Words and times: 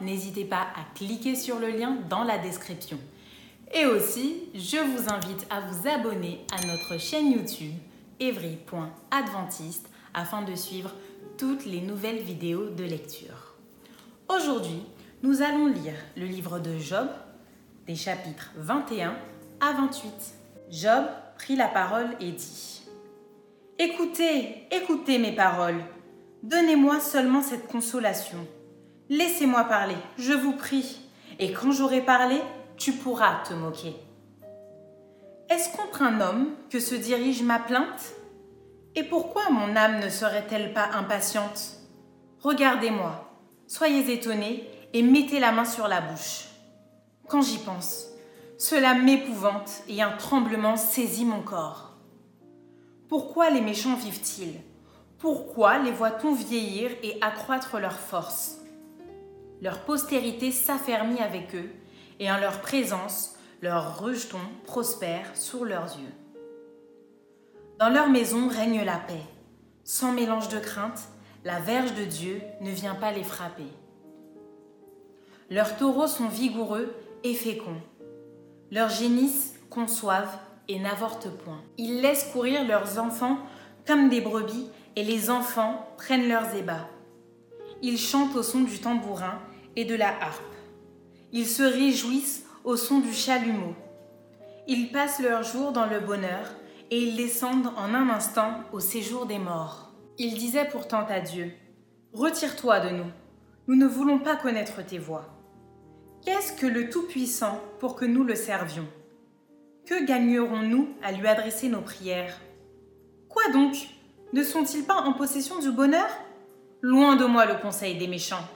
N'hésitez 0.00 0.44
pas 0.44 0.66
à 0.74 0.94
cliquer 0.94 1.34
sur 1.34 1.58
le 1.58 1.68
lien 1.68 1.96
dans 2.08 2.24
la 2.24 2.38
description. 2.38 2.98
Et 3.74 3.86
aussi, 3.86 4.44
je 4.54 4.76
vous 4.76 5.12
invite 5.12 5.46
à 5.50 5.60
vous 5.60 5.88
abonner 5.88 6.44
à 6.52 6.64
notre 6.66 7.00
chaîne 7.00 7.32
YouTube 7.32 7.74
evry.adventiste 8.20 9.88
afin 10.14 10.42
de 10.42 10.54
suivre 10.54 10.90
toutes 11.36 11.66
les 11.66 11.80
nouvelles 11.80 12.22
vidéos 12.22 12.70
de 12.70 12.84
lecture. 12.84 13.54
Aujourd'hui, 14.28 14.82
nous 15.22 15.42
allons 15.42 15.66
lire 15.66 15.94
le 16.16 16.26
livre 16.26 16.58
de 16.58 16.78
Job, 16.78 17.08
des 17.86 17.96
chapitres 17.96 18.52
21 18.56 19.16
à 19.60 19.72
28. 19.72 20.12
Job 20.70 21.04
prit 21.36 21.56
la 21.56 21.68
parole 21.68 22.08
et 22.20 22.32
dit 22.32 22.82
Écoutez, 23.78 24.66
écoutez 24.70 25.18
mes 25.18 25.34
paroles, 25.34 25.80
donnez-moi 26.42 27.00
seulement 27.00 27.42
cette 27.42 27.66
consolation. 27.66 28.46
Laissez-moi 29.08 29.62
parler, 29.64 29.94
je 30.18 30.32
vous 30.32 30.54
prie, 30.54 30.98
et 31.38 31.52
quand 31.52 31.70
j'aurai 31.70 32.00
parlé, 32.00 32.40
tu 32.76 32.92
pourras 32.92 33.42
te 33.44 33.54
moquer. 33.54 33.94
Est-ce 35.48 35.76
contre 35.76 36.02
un 36.02 36.20
homme 36.20 36.48
que 36.70 36.80
se 36.80 36.96
dirige 36.96 37.44
ma 37.44 37.60
plainte? 37.60 38.14
Et 38.96 39.04
pourquoi 39.04 39.48
mon 39.50 39.76
âme 39.76 40.00
ne 40.00 40.08
serait-elle 40.08 40.72
pas 40.72 40.88
impatiente? 40.94 41.76
Regardez-moi, 42.40 43.30
soyez 43.68 44.12
étonnés 44.12 44.68
et 44.92 45.02
mettez 45.02 45.38
la 45.38 45.52
main 45.52 45.64
sur 45.64 45.86
la 45.86 46.00
bouche. 46.00 46.46
Quand 47.28 47.42
j'y 47.42 47.58
pense, 47.58 48.08
cela 48.58 48.94
m'épouvante 48.94 49.82
et 49.88 50.02
un 50.02 50.16
tremblement 50.16 50.76
saisit 50.76 51.24
mon 51.24 51.42
corps. 51.42 51.92
Pourquoi 53.08 53.50
les 53.50 53.60
méchants 53.60 53.94
vivent-ils? 53.94 54.60
Pourquoi 55.18 55.78
les 55.78 55.92
voit-on 55.92 56.34
vieillir 56.34 56.90
et 57.04 57.18
accroître 57.20 57.78
leur 57.78 58.00
force? 58.00 58.58
Leur 59.62 59.80
postérité 59.80 60.52
s'affermit 60.52 61.20
avec 61.20 61.54
eux, 61.54 61.70
et 62.20 62.30
en 62.30 62.38
leur 62.38 62.60
présence, 62.60 63.36
leurs 63.62 63.98
rejetons 63.98 64.38
prospèrent 64.64 65.34
sous 65.34 65.64
leurs 65.64 65.96
yeux. 65.98 66.12
Dans 67.78 67.88
leur 67.88 68.08
maison 68.08 68.48
règne 68.48 68.84
la 68.84 68.96
paix. 68.96 69.22
Sans 69.84 70.12
mélange 70.12 70.48
de 70.48 70.58
crainte, 70.58 71.00
la 71.44 71.60
verge 71.60 71.94
de 71.94 72.04
Dieu 72.04 72.40
ne 72.60 72.70
vient 72.70 72.94
pas 72.94 73.12
les 73.12 73.22
frapper. 73.22 73.66
Leurs 75.50 75.76
taureaux 75.76 76.08
sont 76.08 76.28
vigoureux 76.28 76.94
et 77.22 77.34
féconds. 77.34 77.80
Leurs 78.70 78.88
génisses 78.88 79.54
conçoivent 79.70 80.38
et 80.68 80.78
n'avortent 80.78 81.30
point. 81.30 81.62
Ils 81.78 82.00
laissent 82.00 82.30
courir 82.32 82.66
leurs 82.66 82.98
enfants 82.98 83.38
comme 83.86 84.08
des 84.08 84.20
brebis 84.20 84.68
et 84.96 85.04
les 85.04 85.30
enfants 85.30 85.86
prennent 85.98 86.28
leurs 86.28 86.54
ébats. 86.54 86.88
Ils 87.82 87.98
chantent 87.98 88.36
au 88.36 88.42
son 88.42 88.60
du 88.60 88.78
tambourin 88.78 89.38
et 89.76 89.84
de 89.84 89.94
la 89.94 90.08
harpe. 90.08 90.42
Ils 91.32 91.46
se 91.46 91.62
réjouissent 91.62 92.44
au 92.64 92.76
son 92.76 93.00
du 93.00 93.12
chalumeau. 93.12 93.74
Ils 94.66 94.90
passent 94.90 95.20
leurs 95.20 95.42
jours 95.42 95.72
dans 95.72 95.86
le 95.86 96.00
bonheur 96.00 96.50
et 96.90 96.98
ils 96.98 97.16
descendent 97.16 97.70
en 97.76 97.94
un 97.94 98.08
instant 98.10 98.60
au 98.72 98.80
séjour 98.80 99.26
des 99.26 99.38
morts. 99.38 99.92
Ils 100.18 100.34
disaient 100.34 100.68
pourtant 100.68 101.06
à 101.08 101.20
Dieu, 101.20 101.52
Retire-toi 102.12 102.80
de 102.80 102.90
nous, 102.90 103.10
nous 103.68 103.76
ne 103.76 103.86
voulons 103.86 104.18
pas 104.18 104.36
connaître 104.36 104.84
tes 104.84 104.98
voies. 104.98 105.26
Qu'est-ce 106.24 106.54
que 106.54 106.66
le 106.66 106.88
Tout-Puissant 106.88 107.60
pour 107.78 107.94
que 107.94 108.04
nous 108.04 108.24
le 108.24 108.34
servions? 108.34 108.86
Que 109.84 110.04
gagnerons-nous 110.04 110.88
à 111.02 111.12
lui 111.12 111.26
adresser 111.26 111.68
nos 111.68 111.82
prières? 111.82 112.40
Quoi 113.28 113.52
donc? 113.52 113.76
Ne 114.32 114.42
sont-ils 114.42 114.84
pas 114.84 115.02
en 115.02 115.12
possession 115.12 115.58
du 115.60 115.70
bonheur? 115.70 116.08
Loin 116.88 117.16
de 117.16 117.24
moi 117.24 117.46
le 117.46 117.56
conseil 117.56 117.98
des 117.98 118.06
méchants. 118.06 118.48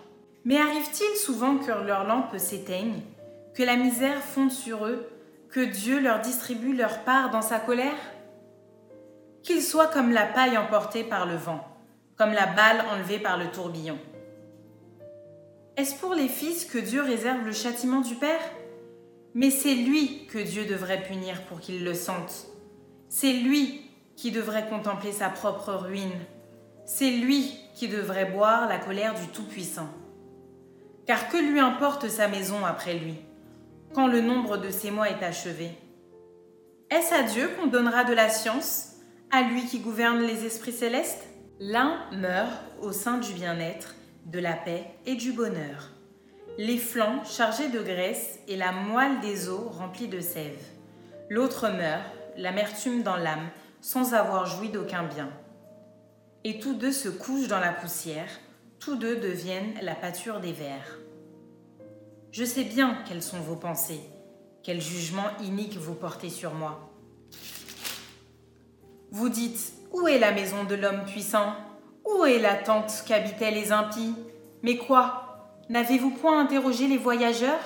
Mais 0.45 0.57
arrive-t-il 0.57 1.19
souvent 1.19 1.57
que 1.57 1.73
leur 1.85 2.07
lampe 2.07 2.39
s'éteigne, 2.39 3.01
que 3.57 3.65
la 3.65 3.75
misère 3.75 4.23
fonde 4.23 4.53
sur 4.53 4.87
eux, 4.87 5.05
que 5.49 5.59
Dieu 5.59 5.99
leur 5.99 6.21
distribue 6.21 6.77
leur 6.77 7.01
part 7.01 7.31
dans 7.31 7.43
sa 7.43 7.59
colère? 7.59 7.99
Qu'ils 9.43 9.65
soient 9.65 9.89
comme 9.89 10.13
la 10.13 10.27
paille 10.27 10.57
emportée 10.57 11.03
par 11.03 11.27
le 11.27 11.35
vent, 11.35 11.67
comme 12.17 12.31
la 12.31 12.47
balle 12.47 12.85
enlevée 12.93 13.19
par 13.19 13.37
le 13.37 13.51
tourbillon. 13.51 13.99
Est-ce 15.77 15.97
pour 15.97 16.15
les 16.15 16.29
fils 16.29 16.65
que 16.65 16.79
Dieu 16.79 17.03
réserve 17.03 17.45
le 17.45 17.53
châtiment 17.53 18.01
du 18.01 18.15
Père? 18.15 18.53
Mais 19.35 19.51
c'est 19.51 19.75
lui 19.75 20.29
que 20.29 20.39
Dieu 20.39 20.67
devrait 20.67 21.03
punir 21.03 21.43
pour 21.47 21.59
qu'il 21.59 21.83
le 21.83 21.95
sente. 21.95 22.47
C'est 23.09 23.33
lui 23.33 23.91
qui 24.15 24.31
devrait 24.31 24.69
contempler 24.69 25.11
sa 25.11 25.31
propre 25.31 25.73
ruine. 25.73 26.21
C'est 26.93 27.13
lui 27.13 27.55
qui 27.73 27.87
devrait 27.87 28.33
boire 28.33 28.69
la 28.69 28.77
colère 28.77 29.15
du 29.15 29.29
Tout-Puissant. 29.29 29.89
Car 31.07 31.29
que 31.29 31.37
lui 31.37 31.61
importe 31.61 32.09
sa 32.09 32.27
maison 32.27 32.67
après 32.67 32.95
lui, 32.95 33.15
quand 33.95 34.09
le 34.09 34.21
nombre 34.21 34.57
de 34.57 34.71
ses 34.71 34.91
mois 34.91 35.09
est 35.09 35.23
achevé? 35.23 35.71
Est-ce 36.91 37.15
à 37.15 37.23
Dieu 37.23 37.49
qu'on 37.57 37.69
donnera 37.69 38.03
de 38.03 38.13
la 38.13 38.29
science, 38.29 38.97
à 39.31 39.43
lui 39.43 39.67
qui 39.67 39.79
gouverne 39.79 40.19
les 40.19 40.45
esprits 40.45 40.73
célestes? 40.73 41.29
L'un 41.61 42.11
meurt 42.11 42.61
au 42.83 42.91
sein 42.91 43.19
du 43.19 43.35
bien-être, 43.35 43.95
de 44.27 44.41
la 44.41 44.55
paix 44.55 44.85
et 45.07 45.15
du 45.15 45.33
bonheur. 45.33 45.91
Les 46.59 46.77
flancs 46.77 47.25
chargés 47.25 47.69
de 47.69 47.81
graisse 47.81 48.41
et 48.49 48.57
la 48.57 48.73
moelle 48.73 49.21
des 49.21 49.49
os 49.49 49.77
remplie 49.77 50.09
de 50.09 50.21
sève. 50.21 50.59
L'autre 51.31 51.69
meurt, 51.69 52.03
l'amertume 52.37 53.05
dans 53.05 53.17
l'âme, 53.17 53.49
sans 53.81 54.13
avoir 54.13 54.47
joui 54.47 54.71
d'aucun 54.71 55.05
bien. 55.05 55.31
Et 56.43 56.59
tous 56.59 56.73
deux 56.73 56.93
se 56.93 57.11
couchent 57.11 57.49
dans 57.49 57.61
la 57.61 57.73
poussière, 57.73 58.31
tous 58.79 58.97
deux 58.97 59.17
deviennent 59.17 59.75
la 59.83 59.95
pâture 59.95 60.41
des 60.41 60.53
vers. 60.53 60.99
Je 62.33 62.45
sais 62.45 62.65
bien 62.65 62.97
quelles 63.07 63.23
sont 63.23 63.41
vos 63.41 63.57
pensées, 63.57 64.01
quel 64.63 64.81
jugement 64.81 65.37
inique 65.43 65.77
vous 65.77 65.95
portez 65.95 66.31
sur 66.31 66.55
moi. 66.55 66.91
Vous 69.11 69.29
dites, 69.29 69.75
où 69.93 70.09
est 70.09 70.19
la 70.19 70.33
maison 70.33 70.65
de 70.65 70.77
l'homme 70.77 71.05
puissant? 71.05 71.53
Où 72.07 72.25
est 72.25 72.39
la 72.39 72.55
tente 72.55 73.05
qu'habitaient 73.07 73.51
les 73.51 73.71
impies? 73.71 74.15
Mais 74.63 74.79
quoi? 74.79 75.57
N'avez-vous 75.69 76.11
point 76.11 76.41
interrogé 76.41 76.87
les 76.89 76.97
voyageurs? 76.97 77.61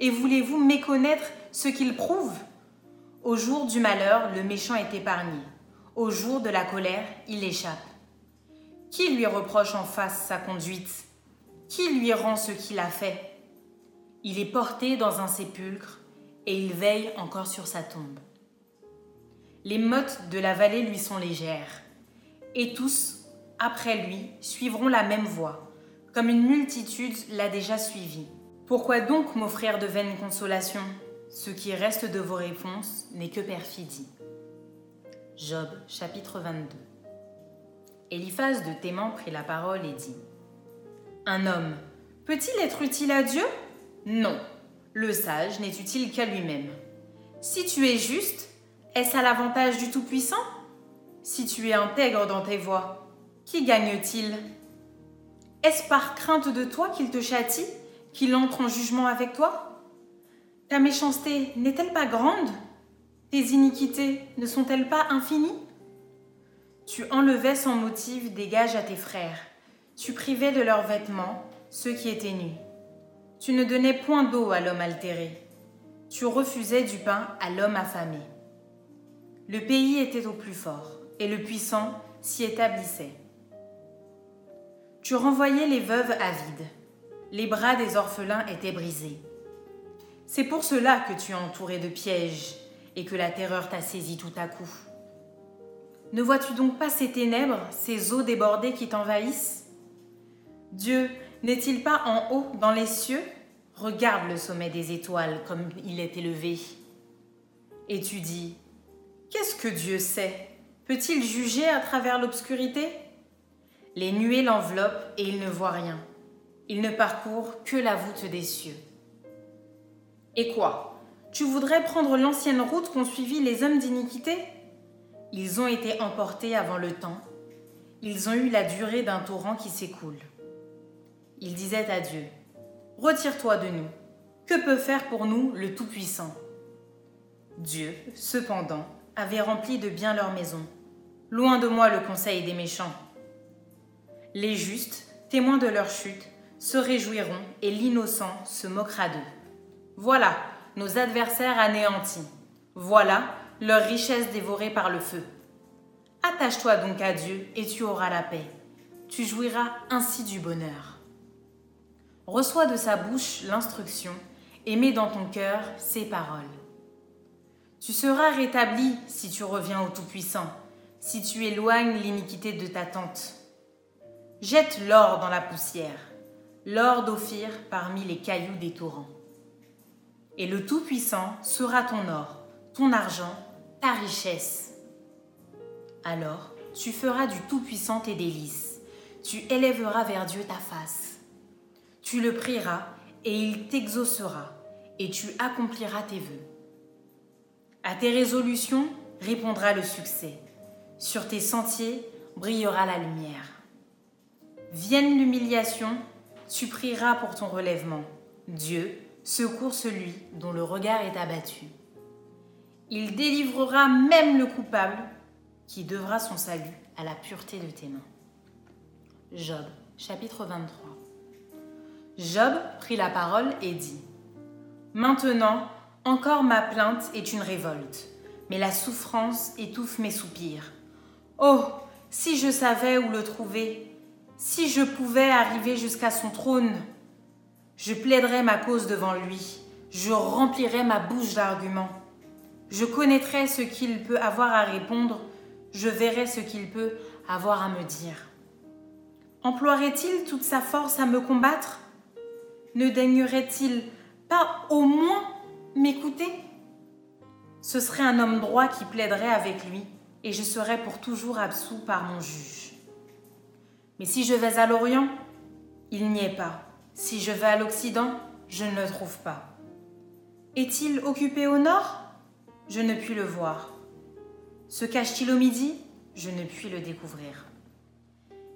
Et 0.00 0.10
voulez-vous 0.10 0.58
méconnaître 0.58 1.30
ce 1.52 1.68
qu'ils 1.68 1.94
prouvent? 1.94 2.38
Au 3.22 3.36
jour 3.36 3.66
du 3.66 3.78
malheur, 3.78 4.34
le 4.34 4.42
méchant 4.42 4.74
est 4.74 4.94
épargné. 4.94 5.38
Au 5.94 6.10
jour 6.10 6.40
de 6.40 6.50
la 6.50 6.64
colère, 6.64 7.06
il 7.28 7.44
échappe. 7.44 7.78
Qui 8.96 9.14
lui 9.14 9.26
reproche 9.26 9.74
en 9.74 9.84
face 9.84 10.26
sa 10.26 10.38
conduite? 10.38 11.04
Qui 11.68 12.00
lui 12.00 12.14
rend 12.14 12.34
ce 12.34 12.50
qu'il 12.50 12.78
a 12.78 12.88
fait? 12.88 13.36
Il 14.24 14.38
est 14.38 14.50
porté 14.50 14.96
dans 14.96 15.20
un 15.20 15.26
sépulcre 15.26 16.00
et 16.46 16.58
il 16.58 16.72
veille 16.72 17.12
encore 17.18 17.46
sur 17.46 17.66
sa 17.66 17.82
tombe. 17.82 18.18
Les 19.64 19.76
mottes 19.76 20.30
de 20.30 20.38
la 20.38 20.54
vallée 20.54 20.80
lui 20.80 20.98
sont 20.98 21.18
légères, 21.18 21.82
et 22.54 22.72
tous, 22.72 23.26
après 23.58 24.06
lui, 24.06 24.30
suivront 24.40 24.88
la 24.88 25.02
même 25.02 25.26
voie, 25.26 25.70
comme 26.14 26.30
une 26.30 26.48
multitude 26.48 27.18
l'a 27.32 27.50
déjà 27.50 27.76
suivi. 27.76 28.26
Pourquoi 28.66 29.00
donc 29.00 29.36
m'offrir 29.36 29.78
de 29.78 29.84
vaines 29.84 30.16
consolations? 30.16 30.88
Ce 31.28 31.50
qui 31.50 31.74
reste 31.74 32.10
de 32.10 32.20
vos 32.20 32.36
réponses 32.36 33.08
n'est 33.12 33.28
que 33.28 33.42
perfidie. 33.42 34.08
Job 35.36 35.68
chapitre 35.86 36.40
22 36.40 36.95
Eliphaz 38.10 38.62
de 38.62 38.72
Théman 38.80 39.12
prit 39.12 39.30
la 39.30 39.42
parole 39.42 39.84
et 39.84 39.92
dit 39.92 40.14
Un 41.26 41.46
homme 41.46 41.74
peut-il 42.24 42.60
être 42.62 42.82
utile 42.82 43.10
à 43.10 43.22
Dieu? 43.22 43.44
Non, 44.04 44.38
le 44.92 45.12
sage 45.12 45.58
n'est 45.58 45.68
utile 45.68 46.12
qu'à 46.12 46.24
lui-même. 46.24 46.68
Si 47.40 47.64
tu 47.64 47.86
es 47.86 47.98
juste, 47.98 48.48
est-ce 48.94 49.16
à 49.16 49.22
l'avantage 49.22 49.78
du 49.78 49.90
Tout-Puissant? 49.90 50.36
Si 51.22 51.46
tu 51.46 51.68
es 51.68 51.72
intègre 51.72 52.26
dans 52.26 52.42
tes 52.42 52.58
voies, 52.58 53.02
Qui 53.44 53.64
gagne-t-il? 53.64 54.36
Est-ce 55.62 55.88
par 55.88 56.14
crainte 56.16 56.48
de 56.48 56.64
toi 56.64 56.88
qu'il 56.90 57.10
te 57.10 57.20
châtie, 57.20 57.66
qu'il 58.12 58.34
entre 58.34 58.60
en 58.60 58.68
jugement 58.68 59.06
avec 59.06 59.32
toi? 59.32 59.82
Ta 60.68 60.80
méchanceté 60.80 61.52
n'est-elle 61.56 61.92
pas 61.92 62.06
grande? 62.06 62.50
Tes 63.30 63.38
iniquités 63.38 64.20
ne 64.36 64.46
sont-elles 64.46 64.88
pas 64.88 65.06
infinies? 65.10 65.65
Tu 66.86 67.04
enlevais 67.10 67.56
sans 67.56 67.74
motif 67.74 68.32
des 68.32 68.46
gages 68.46 68.76
à 68.76 68.82
tes 68.82 68.94
frères, 68.94 69.40
tu 69.96 70.12
privais 70.12 70.52
de 70.52 70.60
leurs 70.60 70.86
vêtements 70.86 71.42
ceux 71.68 71.94
qui 71.94 72.08
étaient 72.08 72.30
nus. 72.30 72.54
Tu 73.40 73.52
ne 73.52 73.64
donnais 73.64 73.94
point 73.94 74.22
d'eau 74.22 74.52
à 74.52 74.60
l'homme 74.60 74.80
altéré, 74.80 75.36
tu 76.08 76.26
refusais 76.26 76.84
du 76.84 76.98
pain 76.98 77.26
à 77.40 77.50
l'homme 77.50 77.74
affamé. 77.74 78.20
Le 79.48 79.60
pays 79.60 79.98
était 79.98 80.26
au 80.26 80.32
plus 80.32 80.54
fort, 80.54 80.92
et 81.18 81.26
le 81.26 81.42
puissant 81.42 81.92
s'y 82.20 82.44
établissait. 82.44 83.12
Tu 85.02 85.16
renvoyais 85.16 85.66
les 85.66 85.80
veuves 85.80 86.12
avides, 86.12 86.68
les 87.32 87.48
bras 87.48 87.74
des 87.74 87.96
orphelins 87.96 88.46
étaient 88.46 88.72
brisés. 88.72 89.20
C'est 90.28 90.44
pour 90.44 90.62
cela 90.62 91.00
que 91.00 91.20
tu 91.20 91.32
es 91.32 91.34
entouré 91.34 91.78
de 91.78 91.88
pièges 91.88 92.54
et 92.94 93.04
que 93.04 93.16
la 93.16 93.30
terreur 93.30 93.68
t'a 93.68 93.80
saisi 93.80 94.16
tout 94.16 94.32
à 94.36 94.46
coup. 94.46 94.70
Ne 96.12 96.22
vois-tu 96.22 96.54
donc 96.54 96.78
pas 96.78 96.88
ces 96.88 97.10
ténèbres, 97.10 97.60
ces 97.70 98.12
eaux 98.12 98.22
débordées 98.22 98.72
qui 98.72 98.88
t'envahissent? 98.88 99.66
Dieu 100.72 101.10
n'est-il 101.42 101.82
pas 101.82 102.02
en 102.06 102.32
haut 102.32 102.46
dans 102.60 102.72
les 102.72 102.86
cieux? 102.86 103.22
Regarde 103.74 104.30
le 104.30 104.36
sommet 104.36 104.70
des 104.70 104.92
étoiles 104.92 105.42
comme 105.46 105.68
il 105.84 106.00
est 106.00 106.16
élevé. 106.16 106.58
Et 107.88 108.00
tu 108.00 108.20
dis, 108.20 108.56
Qu'est-ce 109.30 109.56
que 109.56 109.68
Dieu 109.68 109.98
sait? 109.98 110.48
Peut-il 110.86 111.22
juger 111.22 111.68
à 111.68 111.80
travers 111.80 112.20
l'obscurité 112.20 112.88
Les 113.96 114.12
nuées 114.12 114.42
l'enveloppent 114.42 115.12
et 115.18 115.24
il 115.24 115.40
ne 115.40 115.50
voit 115.50 115.72
rien. 115.72 115.98
Il 116.68 116.80
ne 116.80 116.90
parcourt 116.90 117.62
que 117.64 117.76
la 117.76 117.96
voûte 117.96 118.24
des 118.30 118.42
cieux. 118.42 118.76
Et 120.36 120.54
quoi? 120.54 121.00
Tu 121.32 121.44
voudrais 121.44 121.84
prendre 121.84 122.16
l'ancienne 122.16 122.60
route 122.60 122.88
qu'ont 122.90 123.04
suivie 123.04 123.40
les 123.40 123.62
hommes 123.62 123.78
d'iniquité? 123.78 124.36
Ils 125.32 125.60
ont 125.60 125.66
été 125.66 126.00
emportés 126.00 126.56
avant 126.56 126.78
le 126.78 126.92
temps. 126.92 127.20
Ils 128.02 128.28
ont 128.28 128.34
eu 128.34 128.48
la 128.50 128.64
durée 128.64 129.02
d'un 129.02 129.20
torrent 129.20 129.56
qui 129.56 129.68
s'écoule. 129.68 130.18
Ils 131.40 131.54
disaient 131.54 131.90
à 131.90 132.00
Dieu, 132.00 132.24
Retire-toi 132.98 133.58
de 133.58 133.68
nous. 133.68 133.88
Que 134.46 134.64
peut 134.64 134.76
faire 134.78 135.08
pour 135.08 135.26
nous 135.26 135.52
le 135.52 135.74
Tout-Puissant? 135.74 136.34
Dieu, 137.58 137.94
cependant, 138.14 138.86
avait 139.16 139.40
rempli 139.40 139.78
de 139.78 139.88
bien 139.88 140.14
leur 140.14 140.32
maison. 140.32 140.64
Loin 141.30 141.58
de 141.58 141.68
moi 141.68 141.90
le 141.90 142.00
conseil 142.00 142.44
des 142.44 142.54
méchants. 142.54 142.92
Les 144.34 144.54
justes, 144.54 145.08
témoins 145.28 145.58
de 145.58 145.66
leur 145.66 145.90
chute, 145.90 146.28
se 146.58 146.78
réjouiront 146.78 147.42
et 147.60 147.70
l'innocent 147.70 148.32
se 148.44 148.66
moquera 148.66 149.08
d'eux. 149.08 149.18
Voilà 149.96 150.36
nos 150.76 150.98
adversaires 150.98 151.58
anéantis. 151.58 152.26
Voilà 152.74 153.24
leur 153.60 153.86
richesse 153.86 154.30
dévorée 154.32 154.70
par 154.70 154.90
le 154.90 155.00
feu. 155.00 155.22
Attache-toi 156.22 156.76
donc 156.76 157.00
à 157.00 157.12
Dieu 157.12 157.48
et 157.56 157.66
tu 157.66 157.82
auras 157.82 158.10
la 158.10 158.22
paix. 158.22 158.44
Tu 159.08 159.24
jouiras 159.24 159.70
ainsi 159.90 160.24
du 160.24 160.40
bonheur. 160.40 160.98
Reçois 162.26 162.66
de 162.66 162.76
sa 162.76 162.96
bouche 162.96 163.42
l'instruction 163.44 164.12
et 164.66 164.76
mets 164.76 164.92
dans 164.92 165.08
ton 165.08 165.26
cœur 165.26 165.60
ses 165.78 166.04
paroles. 166.04 166.42
Tu 167.80 167.92
seras 167.92 168.32
rétabli 168.32 168.96
si 169.06 169.30
tu 169.30 169.44
reviens 169.44 169.82
au 169.82 169.88
Tout-Puissant, 169.88 170.50
si 170.98 171.22
tu 171.22 171.44
éloignes 171.44 171.98
l'iniquité 171.98 172.52
de 172.52 172.66
ta 172.66 172.84
tente. 172.84 173.34
Jette 174.40 174.80
l'or 174.88 175.20
dans 175.20 175.28
la 175.28 175.40
poussière, 175.40 176.00
l'or 176.64 177.04
d'Ophir 177.04 177.48
parmi 177.70 178.02
les 178.02 178.18
cailloux 178.18 178.56
des 178.60 178.72
torrents. 178.72 179.06
Et 180.36 180.48
le 180.48 180.66
Tout-Puissant 180.66 181.36
sera 181.42 181.84
ton 181.84 182.08
or, 182.08 182.42
ton 182.74 182.92
argent, 182.92 183.34
ta 183.80 183.92
richesse. 183.92 184.74
Alors 186.04 186.56
tu 186.76 186.92
feras 186.92 187.26
du 187.26 187.40
Tout-Puissant 187.48 188.00
tes 188.00 188.14
délices, 188.14 188.80
tu 189.24 189.38
élèveras 189.50 190.04
vers 190.04 190.26
Dieu 190.26 190.42
ta 190.46 190.54
face. 190.54 191.18
Tu 192.02 192.20
le 192.20 192.34
prieras 192.34 192.86
et 193.24 193.34
il 193.34 193.68
t'exaucera, 193.68 194.52
et 194.98 195.10
tu 195.10 195.28
accompliras 195.38 196.02
tes 196.02 196.18
vœux. 196.18 196.46
À 197.82 197.94
tes 197.94 198.12
résolutions 198.12 198.88
répondra 199.20 199.72
le 199.72 199.82
succès. 199.82 200.34
Sur 200.98 201.26
tes 201.26 201.40
sentiers 201.40 202.04
brillera 202.36 202.86
la 202.86 202.98
lumière. 202.98 203.62
Vienne 204.72 205.18
l'humiliation, 205.18 205.96
tu 206.48 206.66
prieras 206.66 207.14
pour 207.14 207.34
ton 207.34 207.48
relèvement. 207.48 208.04
Dieu 208.48 208.98
secourt 209.24 209.74
celui 209.74 210.12
dont 210.34 210.52
le 210.52 210.62
regard 210.62 211.00
est 211.00 211.18
abattu. 211.18 211.64
Il 212.88 213.16
délivrera 213.16 213.88
même 213.88 214.38
le 214.38 214.46
coupable 214.46 214.98
qui 215.66 215.82
devra 215.82 216.20
son 216.20 216.36
salut 216.36 216.62
à 216.96 217.02
la 217.02 217.16
pureté 217.16 217.58
de 217.58 217.70
tes 217.70 217.88
mains. 217.88 217.98
Job, 219.32 219.64
chapitre 219.98 220.44
23. 220.44 220.96
Job 222.16 222.54
prit 222.78 222.96
la 222.96 223.10
parole 223.10 223.50
et 223.60 223.72
dit 223.72 224.00
Maintenant, 224.94 225.68
encore 226.04 226.44
ma 226.44 226.62
plainte 226.62 227.10
est 227.12 227.32
une 227.32 227.42
révolte, 227.42 228.08
mais 228.50 228.58
la 228.58 228.70
souffrance 228.70 229.52
étouffe 229.58 229.98
mes 229.98 230.12
soupirs. 230.12 230.72
Oh, 231.38 231.64
si 232.10 232.38
je 232.38 232.52
savais 232.52 232.98
où 232.98 233.10
le 233.10 233.24
trouver, 233.24 233.96
si 234.36 234.68
je 234.68 234.82
pouvais 234.82 235.30
arriver 235.30 235.76
jusqu'à 235.76 236.12
son 236.12 236.30
trône, 236.30 236.72
je 237.76 237.94
plaiderais 237.94 238.44
ma 238.44 238.58
cause 238.58 238.86
devant 238.86 239.14
lui, 239.14 239.58
je 239.90 240.12
remplirais 240.12 240.84
ma 240.84 241.00
bouche 241.00 241.34
d'arguments. 241.34 241.90
Je 242.68 242.84
connaîtrais 242.84 243.46
ce 243.46 243.62
qu'il 243.62 244.02
peut 244.02 244.18
avoir 244.18 244.52
à 244.52 244.62
répondre, 244.62 245.20
je 245.72 245.88
verrais 245.88 246.26
ce 246.26 246.40
qu'il 246.40 246.70
peut 246.70 246.92
avoir 247.28 247.62
à 247.62 247.68
me 247.68 247.84
dire. 247.84 248.26
Emploierait-il 249.42 250.24
toute 250.24 250.42
sa 250.42 250.60
force 250.60 250.98
à 250.98 251.06
me 251.06 251.20
combattre? 251.20 251.80
Ne 252.74 252.90
daignerait-il 252.90 253.84
pas 254.28 254.66
au 254.70 254.82
moins 254.82 255.22
m'écouter? 255.76 256.28
Ce 257.62 257.80
serait 257.80 258.02
un 258.02 258.18
homme 258.18 258.40
droit 258.40 258.68
qui 258.68 258.84
plaiderait 258.84 259.32
avec 259.32 259.64
lui, 259.70 259.84
et 260.24 260.32
je 260.32 260.42
serais 260.42 260.82
pour 260.82 260.98
toujours 260.98 261.38
absous 261.38 261.78
par 261.78 262.04
mon 262.04 262.20
juge. 262.20 262.74
Mais 263.98 264.04
si 264.04 264.24
je 264.24 264.34
vais 264.34 264.58
à 264.58 264.66
l'Orient, 264.66 265.08
il 265.90 266.10
n'y 266.10 266.24
est 266.24 266.36
pas. 266.36 266.62
Si 266.94 267.20
je 267.20 267.32
vais 267.32 267.46
à 267.46 267.56
l'Occident, 267.56 268.12
je 268.48 268.64
ne 268.64 268.74
le 268.74 268.86
trouve 268.86 269.18
pas. 269.18 269.56
Est-il 270.56 271.00
occupé 271.00 271.46
au 271.46 271.58
nord? 271.58 272.02
Je 272.68 272.80
ne 272.80 272.94
puis 272.94 273.14
le 273.14 273.24
voir. 273.24 273.74
Se 274.68 274.84
cache-t-il 274.84 275.30
au 275.30 275.36
midi? 275.36 275.74
Je 276.14 276.30
ne 276.30 276.44
puis 276.44 276.68
le 276.68 276.80
découvrir. 276.80 277.46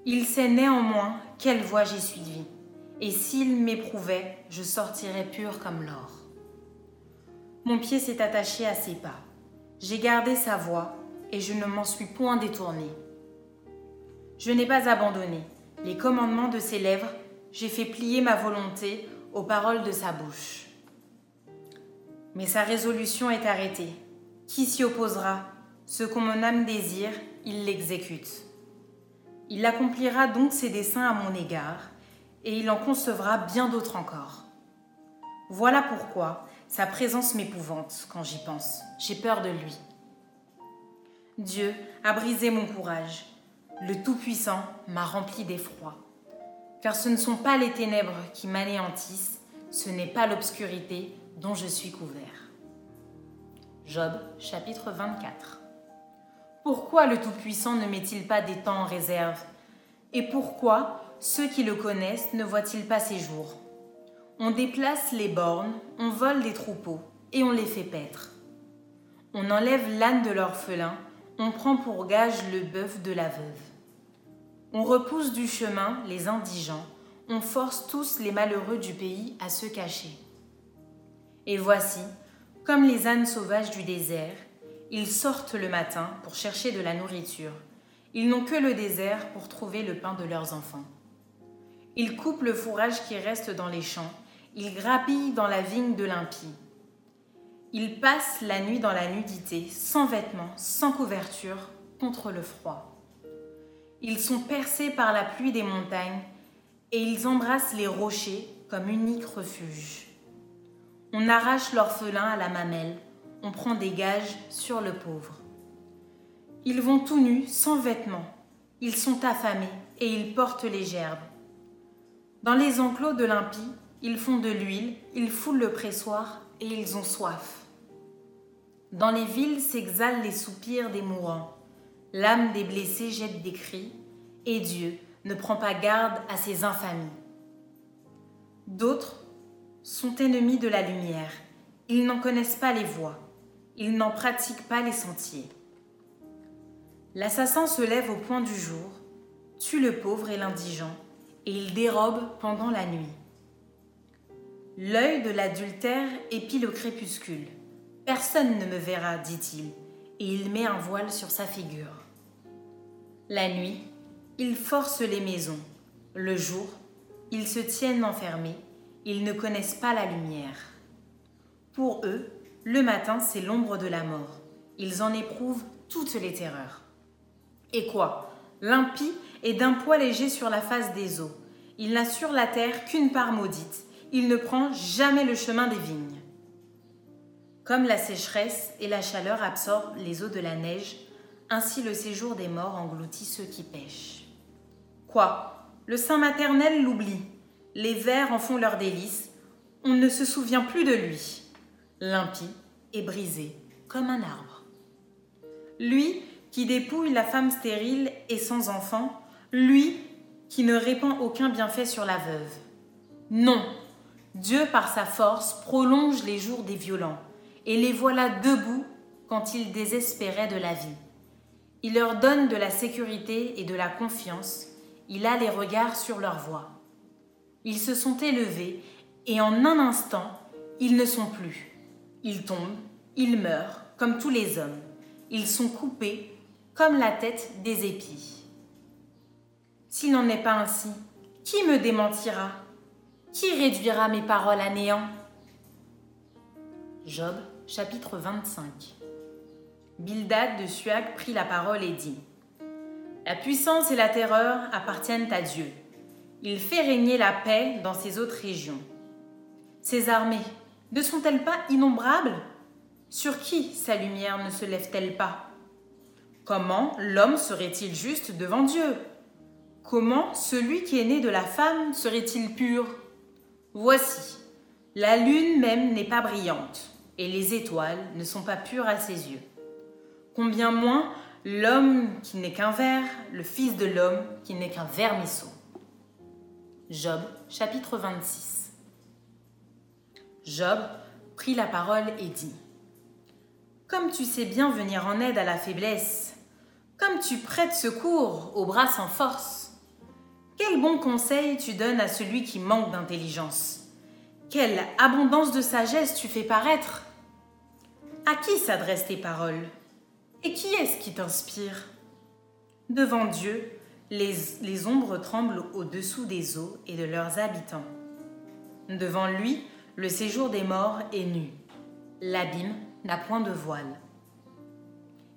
Il 0.06 0.24
sait 0.24 0.48
néanmoins 0.48 1.16
quelle 1.38 1.60
voie 1.60 1.84
j'ai 1.84 2.00
suivie, 2.00 2.46
et 3.00 3.10
s'il 3.10 3.56
m'éprouvait, 3.56 4.38
je 4.48 4.62
sortirais 4.62 5.28
pur 5.30 5.58
comme 5.58 5.82
l'or. 5.82 6.10
Mon 7.64 7.78
pied 7.78 7.98
s'est 7.98 8.22
attaché 8.22 8.66
à 8.66 8.74
ses 8.74 8.94
pas. 8.94 9.20
J'ai 9.78 9.98
gardé 9.98 10.34
sa 10.34 10.56
voix 10.56 10.96
et 11.30 11.40
je 11.40 11.52
ne 11.52 11.66
m'en 11.66 11.84
suis 11.84 12.06
point 12.06 12.36
détourné. 12.36 12.86
Je 14.38 14.52
n'ai 14.52 14.66
pas 14.66 14.88
abandonné 14.88 15.42
les 15.84 15.96
commandements 15.96 16.48
de 16.48 16.58
ses 16.58 16.78
lèvres, 16.78 17.10
j'ai 17.52 17.68
fait 17.68 17.84
plier 17.84 18.20
ma 18.20 18.36
volonté 18.36 19.08
aux 19.32 19.44
paroles 19.44 19.82
de 19.82 19.92
sa 19.92 20.12
bouche. 20.12 20.66
Mais 22.34 22.46
sa 22.46 22.62
résolution 22.62 23.30
est 23.30 23.46
arrêtée. 23.46 23.92
Qui 24.46 24.66
s'y 24.66 24.84
opposera 24.84 25.44
Ce 25.87 26.04
qu'on 26.04 26.20
mon 26.20 26.42
âme 26.42 26.64
désire, 26.64 27.12
il 27.44 27.64
l'exécute. 27.64 28.42
Il 29.49 29.66
accomplira 29.66 30.28
donc 30.28 30.52
ses 30.52 30.70
desseins 30.70 31.06
à 31.06 31.12
mon 31.12 31.34
égard, 31.34 31.90
et 32.44 32.56
il 32.56 32.70
en 32.70 32.76
concevra 32.76 33.38
bien 33.38 33.68
d'autres 33.68 33.96
encore. 33.96 34.44
Voilà 35.50 35.82
pourquoi 35.82 36.46
sa 36.68 36.87
présence 36.87 37.34
m'épouvante 37.34 38.06
quand 38.12 38.22
j'y 38.22 38.38
pense. 38.44 38.82
J'ai 38.99 39.16
peur 39.16 39.42
de 39.42 39.49
lui. 39.49 39.76
Dieu 41.37 41.75
a 42.04 42.12
brisé 42.12 42.50
mon 42.50 42.66
courage. 42.66 43.26
Le 43.82 44.02
Tout-Puissant 44.02 44.62
m'a 44.87 45.04
rempli 45.04 45.44
d'effroi. 45.44 45.96
Car 46.82 46.94
ce 46.94 47.08
ne 47.08 47.16
sont 47.16 47.37
pas 47.37 47.56
les 47.56 47.72
ténèbres 47.72 48.12
qui 48.32 48.46
m'anéantissent, 48.46 49.40
ce 49.70 49.90
n'est 49.90 50.06
pas 50.06 50.26
l'obscurité 50.26 51.14
dont 51.40 51.54
je 51.54 51.66
suis 51.66 51.90
couvert. 51.90 52.50
Job 53.87 54.12
chapitre 54.38 54.90
24 54.90 55.61
Pourquoi 56.64 57.06
le 57.06 57.18
Tout-Puissant 57.18 57.76
ne 57.76 57.87
met-il 57.87 58.26
pas 58.26 58.42
des 58.42 58.56
temps 58.56 58.82
en 58.82 58.85
réserve? 58.85 59.40
Et 60.12 60.23
pourquoi 60.28 61.00
ceux 61.18 61.49
qui 61.49 61.62
le 61.64 61.75
connaissent 61.75 62.35
ne 62.35 62.44
voient-ils 62.44 62.85
pas 62.85 63.00
ses 63.00 63.18
jours? 63.18 63.54
On 64.38 64.50
déplace 64.50 65.12
les 65.12 65.28
bornes, 65.28 65.73
on 65.99 66.11
vole 66.11 66.42
des 66.42 66.52
troupeaux 66.52 67.00
et 67.32 67.42
on 67.42 67.52
les 67.52 67.64
fait 67.64 67.85
paître. 67.85 68.32
On 69.32 69.50
enlève 69.50 69.99
l'âne 69.99 70.23
de 70.23 70.30
l'orphelin, 70.30 70.94
on 71.38 71.52
prend 71.52 71.78
pour 71.78 72.06
gage 72.06 72.52
le 72.52 72.61
bœuf 72.61 73.02
de 73.02 73.12
la 73.12 73.28
veuve. 73.28 73.62
On 74.75 74.85
repousse 74.85 75.32
du 75.32 75.49
chemin 75.49 76.02
les 76.06 76.28
indigents, 76.28 76.85
on 77.30 77.40
force 77.40 77.87
tous 77.87 78.18
les 78.18 78.32
malheureux 78.32 78.78
du 78.78 78.92
pays 78.92 79.38
à 79.40 79.49
se 79.49 79.66
cacher. 79.66 80.11
Et 81.47 81.56
voici, 81.56 82.00
comme 82.64 82.85
les 82.85 83.06
ânes 83.06 83.26
sauvages 83.26 83.70
du 83.70 83.82
désert, 83.82 84.37
ils 84.90 85.06
sortent 85.06 85.54
le 85.54 85.68
matin 85.68 86.11
pour 86.23 86.35
chercher 86.35 86.73
de 86.73 86.80
la 86.80 86.94
nourriture. 86.94 87.52
Ils 88.12 88.28
n'ont 88.28 88.44
que 88.44 88.56
le 88.56 88.75
désert 88.75 89.28
pour 89.32 89.49
trouver 89.49 89.82
le 89.82 89.99
pain 89.99 90.14
de 90.14 90.25
leurs 90.25 90.52
enfants. 90.52 90.85
Ils 91.97 92.16
coupent 92.16 92.42
le 92.42 92.54
fourrage 92.54 93.04
qui 93.06 93.16
reste 93.16 93.50
dans 93.50 93.68
les 93.68 93.82
champs, 93.82 94.12
ils 94.54 94.75
grappillent 94.75 95.32
dans 95.32 95.47
la 95.47 95.62
vigne 95.62 95.94
de 95.94 96.04
l'impie. 96.04 96.54
Ils 97.73 98.00
passent 98.00 98.40
la 98.40 98.61
nuit 98.61 98.80
dans 98.80 98.92
la 98.92 99.11
nudité, 99.11 99.68
sans 99.68 100.06
vêtements, 100.06 100.50
sans 100.56 100.92
couverture, 100.92 101.70
contre 102.00 102.32
le 102.32 102.42
froid. 102.42 103.00
Ils 104.02 104.18
sont 104.18 104.40
percés 104.40 104.90
par 104.90 105.12
la 105.12 105.25
pluie 105.25 105.52
des 105.52 105.62
montagnes 105.62 106.20
et 106.90 106.99
ils 106.99 107.28
embrassent 107.28 107.75
les 107.75 107.87
rochers 107.87 108.49
comme 108.68 108.88
unique 108.88 109.25
refuge. 109.25 110.09
On 111.12 111.28
arrache 111.28 111.72
l'orphelin 111.72 112.22
à 112.22 112.36
la 112.36 112.48
mamelle, 112.48 112.96
on 113.42 113.50
prend 113.50 113.74
des 113.74 113.90
gages 113.90 114.36
sur 114.48 114.80
le 114.80 114.92
pauvre. 114.92 115.34
Ils 116.64 116.80
vont 116.80 117.00
tout 117.00 117.20
nus, 117.20 117.46
sans 117.46 117.80
vêtements, 117.80 118.26
ils 118.80 118.94
sont 118.94 119.24
affamés 119.24 119.68
et 119.98 120.06
ils 120.06 120.34
portent 120.34 120.64
les 120.64 120.84
gerbes. 120.84 121.18
Dans 122.42 122.54
les 122.54 122.80
enclos 122.80 123.14
de 123.14 123.24
l'impie, 123.24 123.72
ils 124.02 124.18
font 124.18 124.38
de 124.38 124.50
l'huile, 124.50 124.94
ils 125.14 125.30
foulent 125.30 125.58
le 125.58 125.72
pressoir 125.72 126.42
et 126.60 126.66
ils 126.66 126.96
ont 126.96 127.02
soif. 127.02 127.66
Dans 128.92 129.10
les 129.10 129.24
villes 129.24 129.60
s'exhalent 129.60 130.22
les 130.22 130.32
soupirs 130.32 130.90
des 130.90 131.02
mourants, 131.02 131.56
l'âme 132.12 132.52
des 132.52 132.64
blessés 132.64 133.10
jette 133.10 133.42
des 133.42 133.52
cris, 133.52 133.92
et 134.46 134.60
Dieu 134.60 134.94
ne 135.24 135.34
prend 135.34 135.56
pas 135.56 135.74
garde 135.74 136.20
à 136.28 136.36
ses 136.36 136.64
infamies. 136.64 137.04
D'autres 138.66 139.26
sont 139.82 140.16
ennemis 140.16 140.58
de 140.58 140.68
la 140.68 140.82
lumière, 140.82 141.32
ils 141.88 142.04
n'en 142.04 142.20
connaissent 142.20 142.56
pas 142.56 142.72
les 142.72 142.84
voies, 142.84 143.18
ils 143.76 143.96
n'en 143.96 144.10
pratiquent 144.10 144.68
pas 144.68 144.82
les 144.82 144.92
sentiers. 144.92 145.49
L'assassin 147.14 147.66
se 147.66 147.82
lève 147.82 148.10
au 148.10 148.16
point 148.16 148.40
du 148.40 148.54
jour, 148.54 148.90
tue 149.58 149.80
le 149.80 149.99
pauvre 149.99 150.30
et 150.30 150.37
l'indigent, 150.37 150.94
et 151.46 151.52
il 151.52 151.75
dérobe 151.75 152.38
pendant 152.40 152.70
la 152.70 152.87
nuit. 152.87 153.12
L'œil 154.78 155.22
de 155.22 155.30
l'adultère 155.30 156.08
épie 156.30 156.58
le 156.58 156.68
crépuscule. 156.68 157.49
Personne 158.06 158.58
ne 158.58 158.66
me 158.66 158.78
verra, 158.78 159.18
dit-il, 159.18 159.66
et 160.18 160.34
il 160.34 160.50
met 160.50 160.66
un 160.66 160.78
voile 160.78 161.10
sur 161.10 161.30
sa 161.30 161.44
figure. 161.44 162.04
La 163.28 163.49
nuit, 163.49 163.80
ils 164.38 164.56
forcent 164.56 165.02
les 165.02 165.20
maisons. 165.20 165.58
Le 166.14 166.37
jour, 166.37 166.66
ils 167.30 167.46
se 167.46 167.60
tiennent 167.60 168.04
enfermés. 168.04 168.56
Ils 169.04 169.25
ne 169.25 169.33
connaissent 169.33 169.75
pas 169.75 169.95
la 169.95 170.07
lumière. 170.07 170.57
Pour 171.73 172.02
eux, 172.04 172.30
le 172.64 172.83
matin, 172.83 173.21
c'est 173.21 173.40
l'ombre 173.40 173.78
de 173.78 173.87
la 173.87 174.04
mort. 174.04 174.40
Ils 174.78 175.02
en 175.02 175.12
éprouvent 175.12 175.64
toutes 175.88 176.14
les 176.14 176.33
terreurs. 176.33 176.83
Et 177.73 177.87
quoi? 177.87 178.35
L'impie 178.61 179.12
est 179.42 179.54
d'un 179.54 179.73
poids 179.73 179.97
léger 179.97 180.28
sur 180.28 180.50
la 180.50 180.61
face 180.61 180.92
des 180.92 181.21
eaux. 181.21 181.30
Il 181.78 181.95
n'a 181.95 182.04
sur 182.04 182.33
la 182.33 182.47
terre 182.47 182.85
qu'une 182.85 183.11
part 183.11 183.33
maudite. 183.33 183.87
Il 184.12 184.28
ne 184.28 184.37
prend 184.37 184.73
jamais 184.73 185.25
le 185.25 185.35
chemin 185.35 185.66
des 185.69 185.78
vignes. 185.78 186.21
Comme 187.64 187.85
la 187.85 187.97
sécheresse 187.97 188.73
et 188.80 188.88
la 188.88 189.00
chaleur 189.00 189.42
absorbent 189.42 189.97
les 189.97 190.23
eaux 190.23 190.28
de 190.28 190.40
la 190.40 190.57
neige, 190.57 190.97
ainsi 191.49 191.83
le 191.83 191.95
séjour 191.95 192.35
des 192.35 192.49
morts 192.49 192.76
engloutit 192.76 193.25
ceux 193.25 193.45
qui 193.45 193.62
pêchent. 193.62 194.25
Quoi? 195.09 195.69
Le 195.87 195.97
sein 195.97 196.19
maternel 196.19 196.83
l'oublie. 196.83 197.23
Les 197.74 197.94
vers 197.94 198.32
en 198.32 198.38
font 198.38 198.56
leur 198.56 198.78
délice. 198.78 199.30
On 199.84 199.94
ne 199.94 200.08
se 200.08 200.24
souvient 200.24 200.62
plus 200.62 200.84
de 200.84 200.92
lui. 200.92 201.42
L'impie 202.00 202.50
est 202.92 203.02
brisé 203.02 203.54
comme 203.88 204.08
un 204.08 204.22
arbre. 204.22 204.64
Lui 205.78 206.22
qui 206.50 206.66
dépouille 206.66 207.12
la 207.12 207.24
femme 207.24 207.50
stérile 207.50 208.10
et 208.28 208.38
sans 208.38 208.68
enfant, 208.68 209.20
lui 209.52 209.96
qui 210.48 210.64
ne 210.64 210.74
répand 210.74 211.20
aucun 211.20 211.48
bienfait 211.48 211.86
sur 211.86 212.04
la 212.04 212.16
veuve. 212.16 212.52
Non, 213.30 213.64
Dieu 214.34 214.66
par 214.72 214.92
sa 214.92 215.04
force 215.04 215.60
prolonge 215.62 216.24
les 216.24 216.38
jours 216.38 216.64
des 216.64 216.74
violents, 216.74 217.18
et 217.66 217.76
les 217.76 217.92
voilà 217.92 218.28
debout 218.28 218.84
quand 219.28 219.54
ils 219.54 219.70
désespéraient 219.72 220.48
de 220.48 220.56
la 220.56 220.74
vie. 220.74 220.96
Il 221.82 221.94
leur 221.94 222.18
donne 222.18 222.48
de 222.48 222.56
la 222.56 222.70
sécurité 222.70 223.60
et 223.60 223.64
de 223.64 223.74
la 223.74 223.88
confiance, 223.88 224.66
il 225.08 225.26
a 225.26 225.36
les 225.36 225.48
regards 225.48 225.96
sur 225.96 226.18
leur 226.18 226.38
voie. 226.38 226.79
Ils 227.64 227.78
se 227.78 227.94
sont 227.94 228.16
élevés, 228.18 228.82
et 229.26 229.40
en 229.40 229.64
un 229.64 229.78
instant, 229.78 230.30
ils 230.78 230.96
ne 230.96 231.04
sont 231.04 231.26
plus. 231.26 231.72
Ils 232.22 232.44
tombent, 232.44 232.78
ils 233.16 233.38
meurent, 233.38 233.82
comme 233.96 234.18
tous 234.18 234.30
les 234.30 234.58
hommes. 234.58 234.80
Ils 235.30 235.46
sont 235.46 235.68
coupés, 235.68 236.34
comme 236.74 236.98
la 236.98 237.12
tête 237.12 237.62
des 237.62 237.86
épis. 237.86 238.44
S'il 239.88 240.12
n'en 240.12 240.28
est 240.28 240.42
pas 240.42 240.54
ainsi, 240.54 240.88
qui 241.44 241.62
me 241.64 241.78
démentira? 241.78 242.52
Qui 243.32 243.52
réduira 243.52 244.08
mes 244.08 244.22
paroles 244.22 244.60
à 244.60 244.70
néant? 244.70 245.02
Job 247.04 247.34
chapitre 247.66 248.16
25 248.16 248.64
Bildad 249.98 250.60
de 250.60 250.66
Suag 250.66 251.14
prit 251.14 251.32
la 251.32 251.44
parole 251.44 251.82
et 251.82 251.92
dit 251.92 252.18
La 253.26 253.36
puissance 253.36 253.90
et 253.90 253.96
la 253.96 254.08
terreur 254.08 254.68
appartiennent 254.72 255.32
à 255.32 255.42
Dieu. 255.42 255.66
Il 256.42 256.59
fait 256.59 256.80
régner 256.80 257.18
la 257.18 257.32
paix 257.32 257.80
dans 257.85 257.92
ces 257.92 258.18
autres 258.18 258.40
régions. 258.40 258.80
Ces 259.82 260.09
armées 260.09 260.38
ne 260.92 261.02
sont-elles 261.02 261.44
pas 261.44 261.59
innombrables? 261.68 262.35
Sur 263.11 263.38
qui 263.40 263.75
sa 263.75 263.97
lumière 263.97 264.42
ne 264.42 264.50
se 264.50 264.64
lève-t-elle 264.64 265.16
pas? 265.16 265.50
Comment 266.44 266.97
l'homme 266.99 267.37
serait-il 267.37 267.94
juste 267.94 268.37
devant 268.38 268.62
Dieu? 268.62 268.97
Comment 269.82 270.32
celui 270.32 270.85
qui 270.85 270.99
est 270.99 271.04
né 271.04 271.20
de 271.20 271.28
la 271.28 271.42
femme 271.42 271.92
serait-il 271.92 272.54
pur? 272.54 272.87
Voici, 273.75 274.38
la 274.94 275.16
lune 275.18 275.61
même 275.61 275.92
n'est 275.92 276.04
pas 276.04 276.23
brillante, 276.23 276.90
et 277.18 277.28
les 277.28 277.54
étoiles 277.54 277.99
ne 278.16 278.25
sont 278.25 278.42
pas 278.42 278.56
pures 278.56 278.87
à 278.87 278.97
ses 278.97 279.30
yeux. 279.30 279.40
Combien 280.35 280.70
moins 280.70 281.12
l'homme 281.44 282.09
qui 282.23 282.38
n'est 282.38 282.52
qu'un 282.52 282.70
ver, 282.70 283.02
le 283.32 283.42
fils 283.42 283.76
de 283.76 283.87
l'homme 283.87 284.23
qui 284.42 284.54
n'est 284.54 284.70
qu'un 284.70 284.85
vermisseau. 284.85 285.49
Job 286.90 287.20
chapitre 287.49 287.99
26 287.99 288.73
Job 290.44 290.80
prit 291.37 291.54
la 291.54 291.68
parole 291.68 292.12
et 292.18 292.26
dit 292.26 292.52
Comme 293.87 294.11
tu 294.11 294.25
sais 294.25 294.44
bien 294.44 294.73
venir 294.73 295.06
en 295.06 295.20
aide 295.20 295.38
à 295.38 295.44
la 295.44 295.56
faiblesse, 295.56 296.35
comme 296.99 297.20
tu 297.20 297.37
prêtes 297.37 297.75
secours 297.75 298.50
aux 298.56 298.66
bras 298.66 298.88
sans 298.88 299.06
force, 299.06 299.70
quel 300.59 300.80
bon 300.80 300.99
conseil 300.99 301.59
tu 301.59 301.75
donnes 301.75 302.00
à 302.00 302.09
celui 302.09 302.42
qui 302.42 302.59
manque 302.59 302.90
d'intelligence? 302.90 303.82
Quelle 304.50 304.80
abondance 304.99 305.52
de 305.52 305.62
sagesse 305.62 306.16
tu 306.16 306.26
fais 306.26 306.42
paraître? 306.42 307.04
À 308.26 308.35
qui 308.35 308.59
s'adressent 308.59 309.06
tes 309.06 309.16
paroles? 309.16 309.68
Et 310.42 310.54
qui 310.54 310.75
est-ce 310.75 310.99
qui 310.99 311.14
t'inspire? 311.14 311.87
Devant 312.88 313.26
Dieu, 313.26 313.79
les, 314.10 314.86
ombres 314.86 315.18
tremblent 315.18 315.64
au-dessous 315.72 316.24
des 316.24 316.58
eaux 316.58 316.76
et 316.86 316.96
de 316.96 317.04
leurs 317.04 317.38
habitants. 317.38 317.84
Devant 318.88 319.28
lui, 319.28 319.62
le 319.94 320.08
séjour 320.08 320.50
des 320.50 320.64
morts 320.64 320.98
est 321.12 321.26
nu. 321.26 321.50
L'abîme 322.20 322.74
n'a 323.04 323.16
point 323.16 323.40
de 323.40 323.52
voile. 323.52 324.00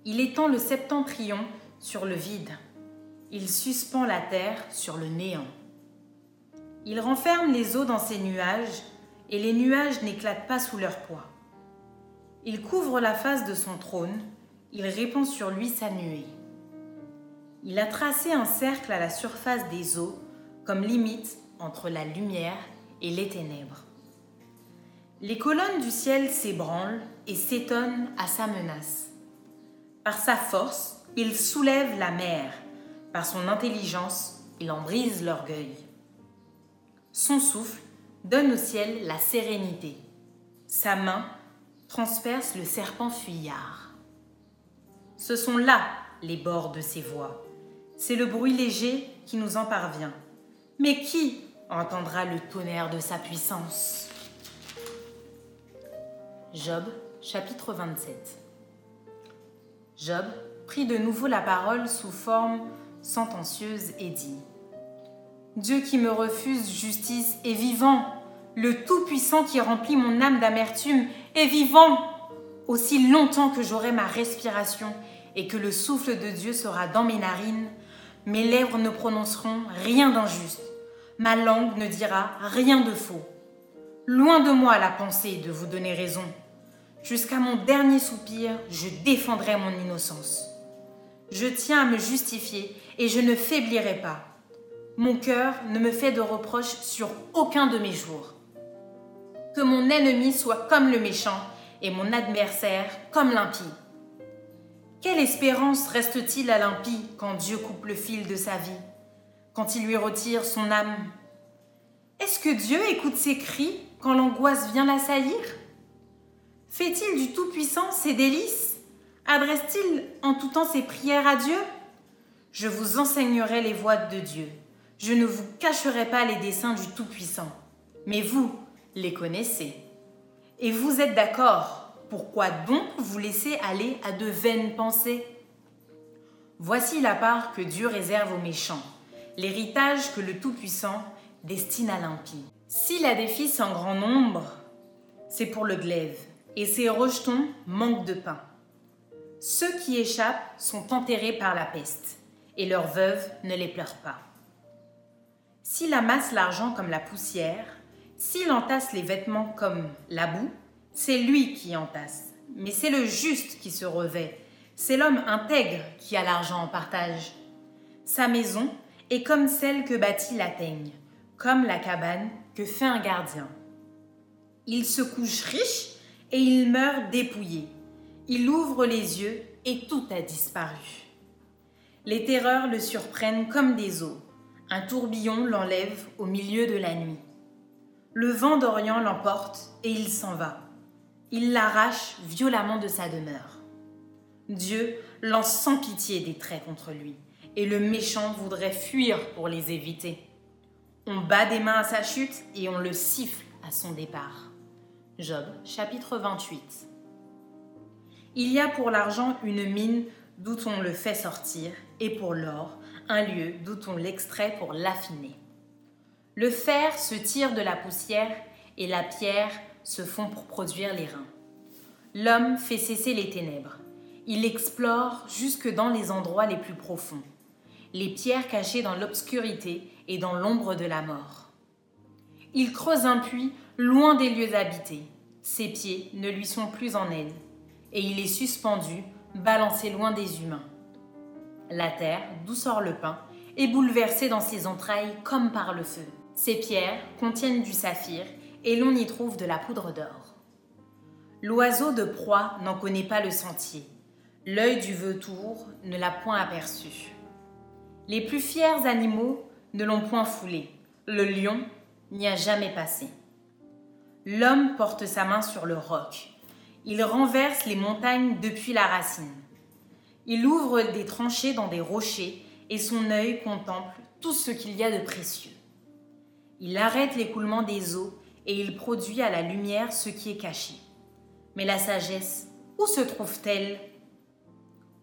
Il 0.05 0.19
étend 0.19 0.47
le 0.47 0.57
septentrion 0.57 1.37
sur 1.79 2.05
le 2.05 2.15
vide. 2.15 2.49
Il 3.31 3.47
suspend 3.47 4.05
la 4.05 4.19
terre 4.19 4.63
sur 4.71 4.97
le 4.97 5.07
néant. 5.07 5.47
Il 6.85 6.99
renferme 6.99 7.53
les 7.53 7.77
eaux 7.77 7.85
dans 7.85 7.99
ses 7.99 8.17
nuages, 8.17 8.83
et 9.29 9.39
les 9.39 9.53
nuages 9.53 10.01
n'éclatent 10.01 10.47
pas 10.47 10.59
sous 10.59 10.77
leur 10.77 10.97
poids. 11.03 11.25
Il 12.45 12.61
couvre 12.61 12.99
la 12.99 13.13
face 13.13 13.45
de 13.47 13.53
son 13.53 13.77
trône, 13.77 14.21
il 14.73 14.85
répand 14.85 15.25
sur 15.25 15.49
lui 15.49 15.69
sa 15.69 15.89
nuée. 15.89 16.25
Il 17.63 17.79
a 17.79 17.86
tracé 17.86 18.32
un 18.34 18.46
cercle 18.46 18.91
à 18.91 19.00
la 19.00 19.10
surface 19.10 19.70
des 19.70 19.98
eaux 19.98 20.20
comme 20.65 20.84
limite 20.84 21.38
entre 21.60 21.89
la 21.89 22.03
lumière 22.03 22.58
et 23.01 23.10
les 23.10 23.29
ténèbres. 23.29 23.86
Les 25.22 25.38
colonnes 25.38 25.82
du 25.82 25.91
ciel 25.91 26.29
s'ébranlent 26.29 27.01
et 27.27 27.36
s'étonnent 27.36 28.10
à 28.17 28.27
sa 28.27 28.48
menace. 28.48 29.08
Par 30.03 30.17
sa 30.17 30.36
force, 30.36 31.03
il 31.15 31.36
soulève 31.36 31.98
la 31.98 32.12
mer 32.12 32.51
par 33.13 33.27
son 33.27 33.48
intelligence, 33.48 34.39
il 34.60 34.72
en 34.72 34.82
brise 34.82 35.24
l'orgueil. 35.24 35.77
Son 37.12 37.39
souffle 37.39 37.79
donne 38.24 38.53
au 38.53 38.58
ciel 38.58 39.05
la 39.05 39.20
sérénité. 39.20 39.96
Sa 40.65 40.96
main 40.96 41.24
transperce 41.88 42.55
le 42.55 42.65
serpent 42.65 43.12
fuyard. 43.12 43.91
Ce 45.15 45.36
sont 45.36 45.58
là 45.58 45.79
les 46.24 46.38
bords 46.38 46.72
de 46.72 46.82
ses 46.82 47.01
voies. 47.01 47.42
C'est 48.05 48.17
le 48.17 48.25
bruit 48.25 48.51
léger 48.51 49.10
qui 49.25 49.38
nous 49.38 49.55
en 49.55 49.63
parvient. 49.63 50.12
Mais 50.77 51.00
qui 51.00 51.39
entendra 51.69 52.25
le 52.25 52.38
tonnerre 52.51 52.89
de 52.89 53.00
sa 53.00 53.17
puissance? 53.17 54.10
Job, 56.53 56.83
chapitre 57.22 57.72
27. 57.72 58.39
Job 59.95 60.25
prit 60.67 60.86
de 60.86 60.98
nouveau 60.98 61.27
la 61.27 61.39
parole 61.39 61.88
sous 61.88 62.12
forme 62.12 62.60
sentencieuse 63.01 63.91
et 63.98 64.10
dit 64.10 64.36
Dieu 65.55 65.79
qui 65.79 65.98
me 65.98 66.12
refuse 66.12 66.74
justice 66.74 67.38
est 67.45 67.53
vivant, 67.53 68.03
le 68.57 68.83
Tout-Puissant 68.83 69.45
qui 69.45 69.62
remplit 69.62 69.95
mon 69.95 70.19
âme 70.19 70.41
d'amertume 70.41 71.07
est 71.36 71.48
vivant. 71.48 72.00
Aussi 72.67 73.10
longtemps 73.10 73.51
que 73.51 73.63
j'aurai 73.63 73.93
ma 73.93 74.07
respiration 74.07 74.93
et 75.38 75.48
que 75.48 75.55
le 75.55 75.72
souffle 75.72 76.19
de 76.19 76.31
Dieu 76.31 76.51
sera 76.51 76.88
dans 76.88 77.05
mes 77.05 77.17
narines, 77.17 77.69
mes 78.25 78.43
lèvres 78.43 78.77
ne 78.77 78.89
prononceront 78.89 79.63
rien 79.83 80.09
d'injuste, 80.09 80.61
ma 81.17 81.35
langue 81.35 81.77
ne 81.77 81.87
dira 81.87 82.31
rien 82.41 82.81
de 82.81 82.91
faux. 82.91 83.21
Loin 84.05 84.39
de 84.41 84.51
moi 84.51 84.77
la 84.77 84.89
pensée 84.89 85.37
de 85.37 85.51
vous 85.51 85.65
donner 85.65 85.93
raison. 85.93 86.23
Jusqu'à 87.03 87.37
mon 87.37 87.57
dernier 87.65 87.99
soupir, 87.99 88.51
je 88.69 88.87
défendrai 89.03 89.57
mon 89.57 89.71
innocence. 89.71 90.45
Je 91.31 91.47
tiens 91.47 91.81
à 91.81 91.85
me 91.85 91.97
justifier 91.97 92.75
et 92.97 93.07
je 93.07 93.19
ne 93.19 93.35
faiblirai 93.35 93.95
pas. 94.01 94.19
Mon 94.97 95.17
cœur 95.17 95.55
ne 95.69 95.79
me 95.79 95.91
fait 95.91 96.11
de 96.11 96.21
reproches 96.21 96.77
sur 96.81 97.09
aucun 97.33 97.67
de 97.67 97.77
mes 97.77 97.91
jours. 97.91 98.35
Que 99.55 99.61
mon 99.61 99.89
ennemi 99.89 100.31
soit 100.31 100.67
comme 100.69 100.91
le 100.91 100.99
méchant 100.99 101.39
et 101.81 101.91
mon 101.91 102.13
adversaire 102.13 102.85
comme 103.11 103.31
l'impie. 103.31 103.63
Quelle 105.03 105.19
espérance 105.19 105.89
reste-t-il 105.89 106.50
à 106.50 106.57
l'impie 106.57 107.10
quand 107.17 107.33
Dieu 107.33 107.57
coupe 107.57 107.83
le 107.83 107.93
fil 107.93 108.25
de 108.25 108.38
sa 108.38 108.55
vie, 108.55 108.72
quand 109.51 109.75
il 109.75 109.86
lui 109.86 109.98
retire 109.98 110.45
son 110.45 110.72
âme? 110.72 110.95
Est-ce 112.22 112.39
que 112.39 112.55
Dieu 112.55 112.79
écoute 112.89 113.17
ses 113.17 113.38
cris 113.38 113.81
quand 114.00 114.13
l'angoisse 114.13 114.72
vient 114.72 114.86
l'assaillir? 114.86 115.36
Fait-il 116.69 117.17
du 117.17 117.33
Tout-Puissant 117.33 117.91
ses 117.91 118.13
délices? 118.13 118.77
Adresse-t-il 119.25 120.05
en 120.22 120.36
tout 120.36 120.48
temps 120.51 120.63
ses 120.63 120.83
prières 120.83 121.27
à 121.27 121.36
Dieu? 121.36 121.57
Je 122.53 122.69
vous 122.69 122.98
enseignerai 122.98 123.62
les 123.62 123.74
voies 123.74 123.98
de 123.98 124.22
Dieu. 124.22 124.48
Je 125.00 125.12
ne 125.12 125.25
vous 125.25 125.43
cacherai 125.60 126.05
pas 126.05 126.24
les 126.24 126.38
desseins 126.38 126.75
du 126.75 126.88
Tout-Puissant. 126.95 127.51
Mais 128.05 128.22
vous 128.22 128.55
les 128.95 129.13
connaissez. 129.13 129.75
Et 130.60 130.72
vous 130.72 131.01
êtes 131.01 131.13
d'accord? 131.13 131.82
Pourquoi 132.13 132.51
donc 132.51 132.84
vous 133.00 133.17
laissez 133.17 133.58
aller 133.67 133.98
à 134.03 134.12
de 134.12 134.27
vaines 134.27 134.75
pensées? 134.75 135.25
Voici 136.60 137.01
la 137.01 137.15
part 137.15 137.53
que 137.53 137.63
Dieu 137.63 137.88
réserve 137.88 138.34
aux 138.34 138.38
méchants, 138.43 138.84
l'héritage 139.36 140.13
que 140.13 140.22
le 140.22 140.39
Tout-Puissant 140.39 141.03
destine 141.43 141.89
à 141.89 142.00
l'impie. 142.00 142.46
S'il 142.67 143.03
a 143.08 143.15
des 143.15 143.27
fils 143.27 143.60
en 143.60 143.74
grand 143.74 143.96
nombre, 143.96 144.43
c'est 145.27 145.48
pour 145.48 145.65
le 145.65 145.75
glaive 145.75 146.20
et 146.55 146.67
ses 146.67 146.88
rejetons 146.88 147.48
manquent 147.65 148.05
de 148.05 148.13
pain. 148.13 148.39
Ceux 149.39 149.75
qui 149.79 149.98
échappent 149.98 150.53
sont 150.60 150.93
enterrés 150.93 151.34
par 151.34 151.55
la 151.55 151.65
peste, 151.65 152.20
et 152.58 152.67
leurs 152.67 152.89
veuves 152.93 153.27
ne 153.43 153.55
les 153.55 153.70
pleurent 153.70 154.01
pas. 154.03 154.20
S'il 155.63 155.91
amasse 155.96 156.32
l'argent 156.32 156.74
comme 156.74 156.91
la 156.91 157.00
poussière, 157.00 157.65
s'il 158.17 158.51
entasse 158.51 158.93
les 158.93 159.01
vêtements 159.01 159.51
comme 159.58 159.89
la 160.12 160.27
boue, 160.27 160.51
c'est 160.93 161.17
lui 161.17 161.53
qui 161.53 161.75
entasse, 161.75 162.33
mais 162.55 162.71
c'est 162.71 162.89
le 162.89 163.05
juste 163.05 163.59
qui 163.59 163.71
se 163.71 163.85
revêt, 163.85 164.39
c'est 164.75 164.97
l'homme 164.97 165.21
intègre 165.27 165.83
qui 165.97 166.15
a 166.15 166.23
l'argent 166.23 166.63
en 166.63 166.67
partage. 166.67 167.33
Sa 168.05 168.27
maison 168.27 168.69
est 169.09 169.23
comme 169.23 169.47
celle 169.47 169.85
que 169.85 169.95
bâtit 169.95 170.35
la 170.35 170.50
teigne, 170.50 170.91
comme 171.38 171.65
la 171.65 171.79
cabane 171.79 172.29
que 172.55 172.65
fait 172.65 172.85
un 172.85 172.99
gardien. 172.99 173.47
Il 174.65 174.86
se 174.86 175.01
couche 175.01 175.43
riche 175.43 175.89
et 176.32 176.39
il 176.39 176.71
meurt 176.71 177.12
dépouillé. 177.12 177.67
Il 178.27 178.49
ouvre 178.49 178.86
les 178.86 179.21
yeux 179.21 179.41
et 179.65 179.88
tout 179.88 180.06
a 180.10 180.21
disparu. 180.21 181.03
Les 182.06 182.25
terreurs 182.25 182.67
le 182.67 182.79
surprennent 182.79 183.49
comme 183.49 183.75
des 183.75 184.03
eaux. 184.03 184.17
Un 184.69 184.82
tourbillon 184.82 185.45
l'enlève 185.45 186.08
au 186.17 186.25
milieu 186.25 186.67
de 186.67 186.77
la 186.77 186.95
nuit. 186.95 187.19
Le 188.13 188.32
vent 188.32 188.58
d'Orient 188.58 188.99
l'emporte 188.99 189.71
et 189.84 189.91
il 189.91 190.08
s'en 190.08 190.36
va. 190.36 190.62
Il 191.36 191.52
l'arrache 191.52 192.17
violemment 192.28 192.78
de 192.78 192.88
sa 192.88 193.10
demeure. 193.10 193.58
Dieu 194.50 195.00
lance 195.24 195.52
sans 195.52 195.78
pitié 195.80 196.19
des 196.19 196.36
traits 196.36 196.63
contre 196.63 196.91
lui, 196.91 197.15
et 197.56 197.65
le 197.65 197.80
méchant 197.80 198.34
voudrait 198.34 198.72
fuir 198.72 199.32
pour 199.32 199.48
les 199.48 199.72
éviter. 199.72 200.19
On 201.08 201.22
bat 201.22 201.48
des 201.48 201.60
mains 201.60 201.80
à 201.80 201.84
sa 201.84 202.04
chute 202.04 202.43
et 202.56 202.69
on 202.69 202.78
le 202.78 202.93
siffle 202.93 203.43
à 203.67 203.72
son 203.72 203.93
départ. 203.93 204.52
Job 205.17 205.43
chapitre 205.65 206.19
28 206.19 206.88
Il 208.36 208.54
y 208.54 208.60
a 208.60 208.67
pour 208.67 208.91
l'argent 208.91 209.36
une 209.43 209.65
mine 209.74 210.04
d'où 210.38 210.58
on 210.67 210.82
le 210.82 210.91
fait 210.91 211.15
sortir, 211.15 211.72
et 212.00 212.12
pour 212.12 212.36
l'or 212.36 212.78
un 213.10 213.24
lieu 213.24 213.54
d'où 213.65 213.80
on 213.88 213.96
l'extrait 213.96 214.56
pour 214.60 214.72
l'affiner. 214.72 215.36
Le 216.36 216.52
fer 216.52 216.96
se 217.00 217.15
tire 217.15 217.56
de 217.56 217.62
la 217.62 217.76
poussière 217.76 218.38
et 218.78 218.86
la 218.86 219.02
pierre 219.02 219.50
se 219.84 220.04
fond 220.04 220.28
pour 220.28 220.46
produire 220.46 220.93
les 220.93 221.06
reins. 221.06 221.26
L'homme 222.15 222.58
fait 222.58 222.78
cesser 222.78 223.13
les 223.13 223.30
ténèbres. 223.30 223.78
Il 224.26 224.46
explore 224.46 225.26
jusque 225.28 225.74
dans 225.74 225.89
les 225.89 226.12
endroits 226.12 226.46
les 226.46 226.58
plus 226.58 226.76
profonds, 226.76 227.24
les 227.93 228.10
pierres 228.10 228.48
cachées 228.48 228.82
dans 228.82 228.96
l'obscurité 228.96 229.89
et 230.08 230.17
dans 230.17 230.34
l'ombre 230.34 230.76
de 230.76 230.86
la 230.86 231.02
mort. 231.02 231.50
Il 232.54 232.72
creuse 232.72 233.06
un 233.06 233.17
puits 233.17 233.52
loin 233.78 234.15
des 234.15 234.30
lieux 234.30 234.56
habités. 234.56 235.04
Ses 235.41 235.69
pieds 235.69 236.10
ne 236.13 236.30
lui 236.30 236.46
sont 236.46 236.67
plus 236.67 236.96
en 236.96 237.10
aide, 237.12 237.34
et 237.91 238.02
il 238.02 238.19
est 238.19 238.28
suspendu, 238.28 239.04
balancé 239.36 239.89
loin 239.89 240.12
des 240.12 240.41
humains. 240.41 240.63
La 241.69 241.89
terre, 241.89 242.22
d'où 242.46 242.56
sort 242.56 242.82
le 242.82 242.96
pain, 242.96 243.17
est 243.58 243.67
bouleversée 243.67 244.30
dans 244.30 244.39
ses 244.39 244.67
entrailles 244.67 245.15
comme 245.24 245.52
par 245.52 245.74
le 245.74 245.84
feu. 245.84 246.06
Ces 246.36 246.56
pierres 246.56 247.00
contiennent 247.19 247.63
du 247.63 247.74
saphir, 247.74 248.26
et 248.63 248.76
l'on 248.76 248.95
y 248.95 249.06
trouve 249.06 249.38
de 249.38 249.45
la 249.45 249.58
poudre 249.58 249.91
d'or. 249.91 250.36
L'oiseau 251.41 251.91
de 251.91 252.06
proie 252.06 252.58
n'en 252.63 252.78
connaît 252.78 253.04
pas 253.04 253.21
le 253.21 253.32
sentier. 253.32 253.86
L'œil 254.45 254.80
du 254.80 254.93
vautour 254.93 255.67
ne 255.84 255.97
l'a 255.97 256.12
point 256.12 256.38
aperçu. 256.38 257.13
Les 258.08 258.21
plus 258.21 258.39
fiers 258.39 258.86
animaux 258.86 259.43
ne 259.73 259.84
l'ont 259.84 260.02
point 260.02 260.26
foulé. 260.26 260.69
Le 261.06 261.26
lion 261.26 261.60
n'y 262.12 262.28
a 262.28 262.36
jamais 262.36 262.73
passé. 262.73 263.08
L'homme 264.26 264.76
porte 264.78 265.06
sa 265.06 265.26
main 265.26 265.41
sur 265.41 265.65
le 265.65 265.78
roc. 265.78 266.30
Il 266.86 267.04
renverse 267.04 267.65
les 267.65 267.76
montagnes 267.76 268.39
depuis 268.41 268.73
la 268.73 268.86
racine. 268.86 269.36
Il 270.26 270.45
ouvre 270.45 270.82
des 270.93 271.06
tranchées 271.06 271.54
dans 271.54 271.67
des 271.67 271.82
rochers 271.82 272.41
et 272.69 272.78
son 272.78 273.12
œil 273.12 273.43
contemple 273.43 273.99
tout 274.21 274.34
ce 274.34 274.52
qu'il 274.52 274.76
y 274.78 274.84
a 274.84 274.97
de 274.97 275.04
précieux. 275.04 275.52
Il 276.62 276.78
arrête 276.78 277.17
l'écoulement 277.17 277.63
des 277.63 277.95
eaux 277.95 278.17
et 278.45 278.60
il 278.60 278.75
produit 278.75 279.21
à 279.21 279.29
la 279.29 279.41
lumière 279.41 279.93
ce 279.93 280.10
qui 280.10 280.32
est 280.32 280.38
caché. 280.38 280.75
Mais 281.56 281.65
la 281.65 281.77
sagesse, 281.77 282.47
où 282.77 282.86
se 282.86 283.01
trouve-t-elle? 283.01 283.79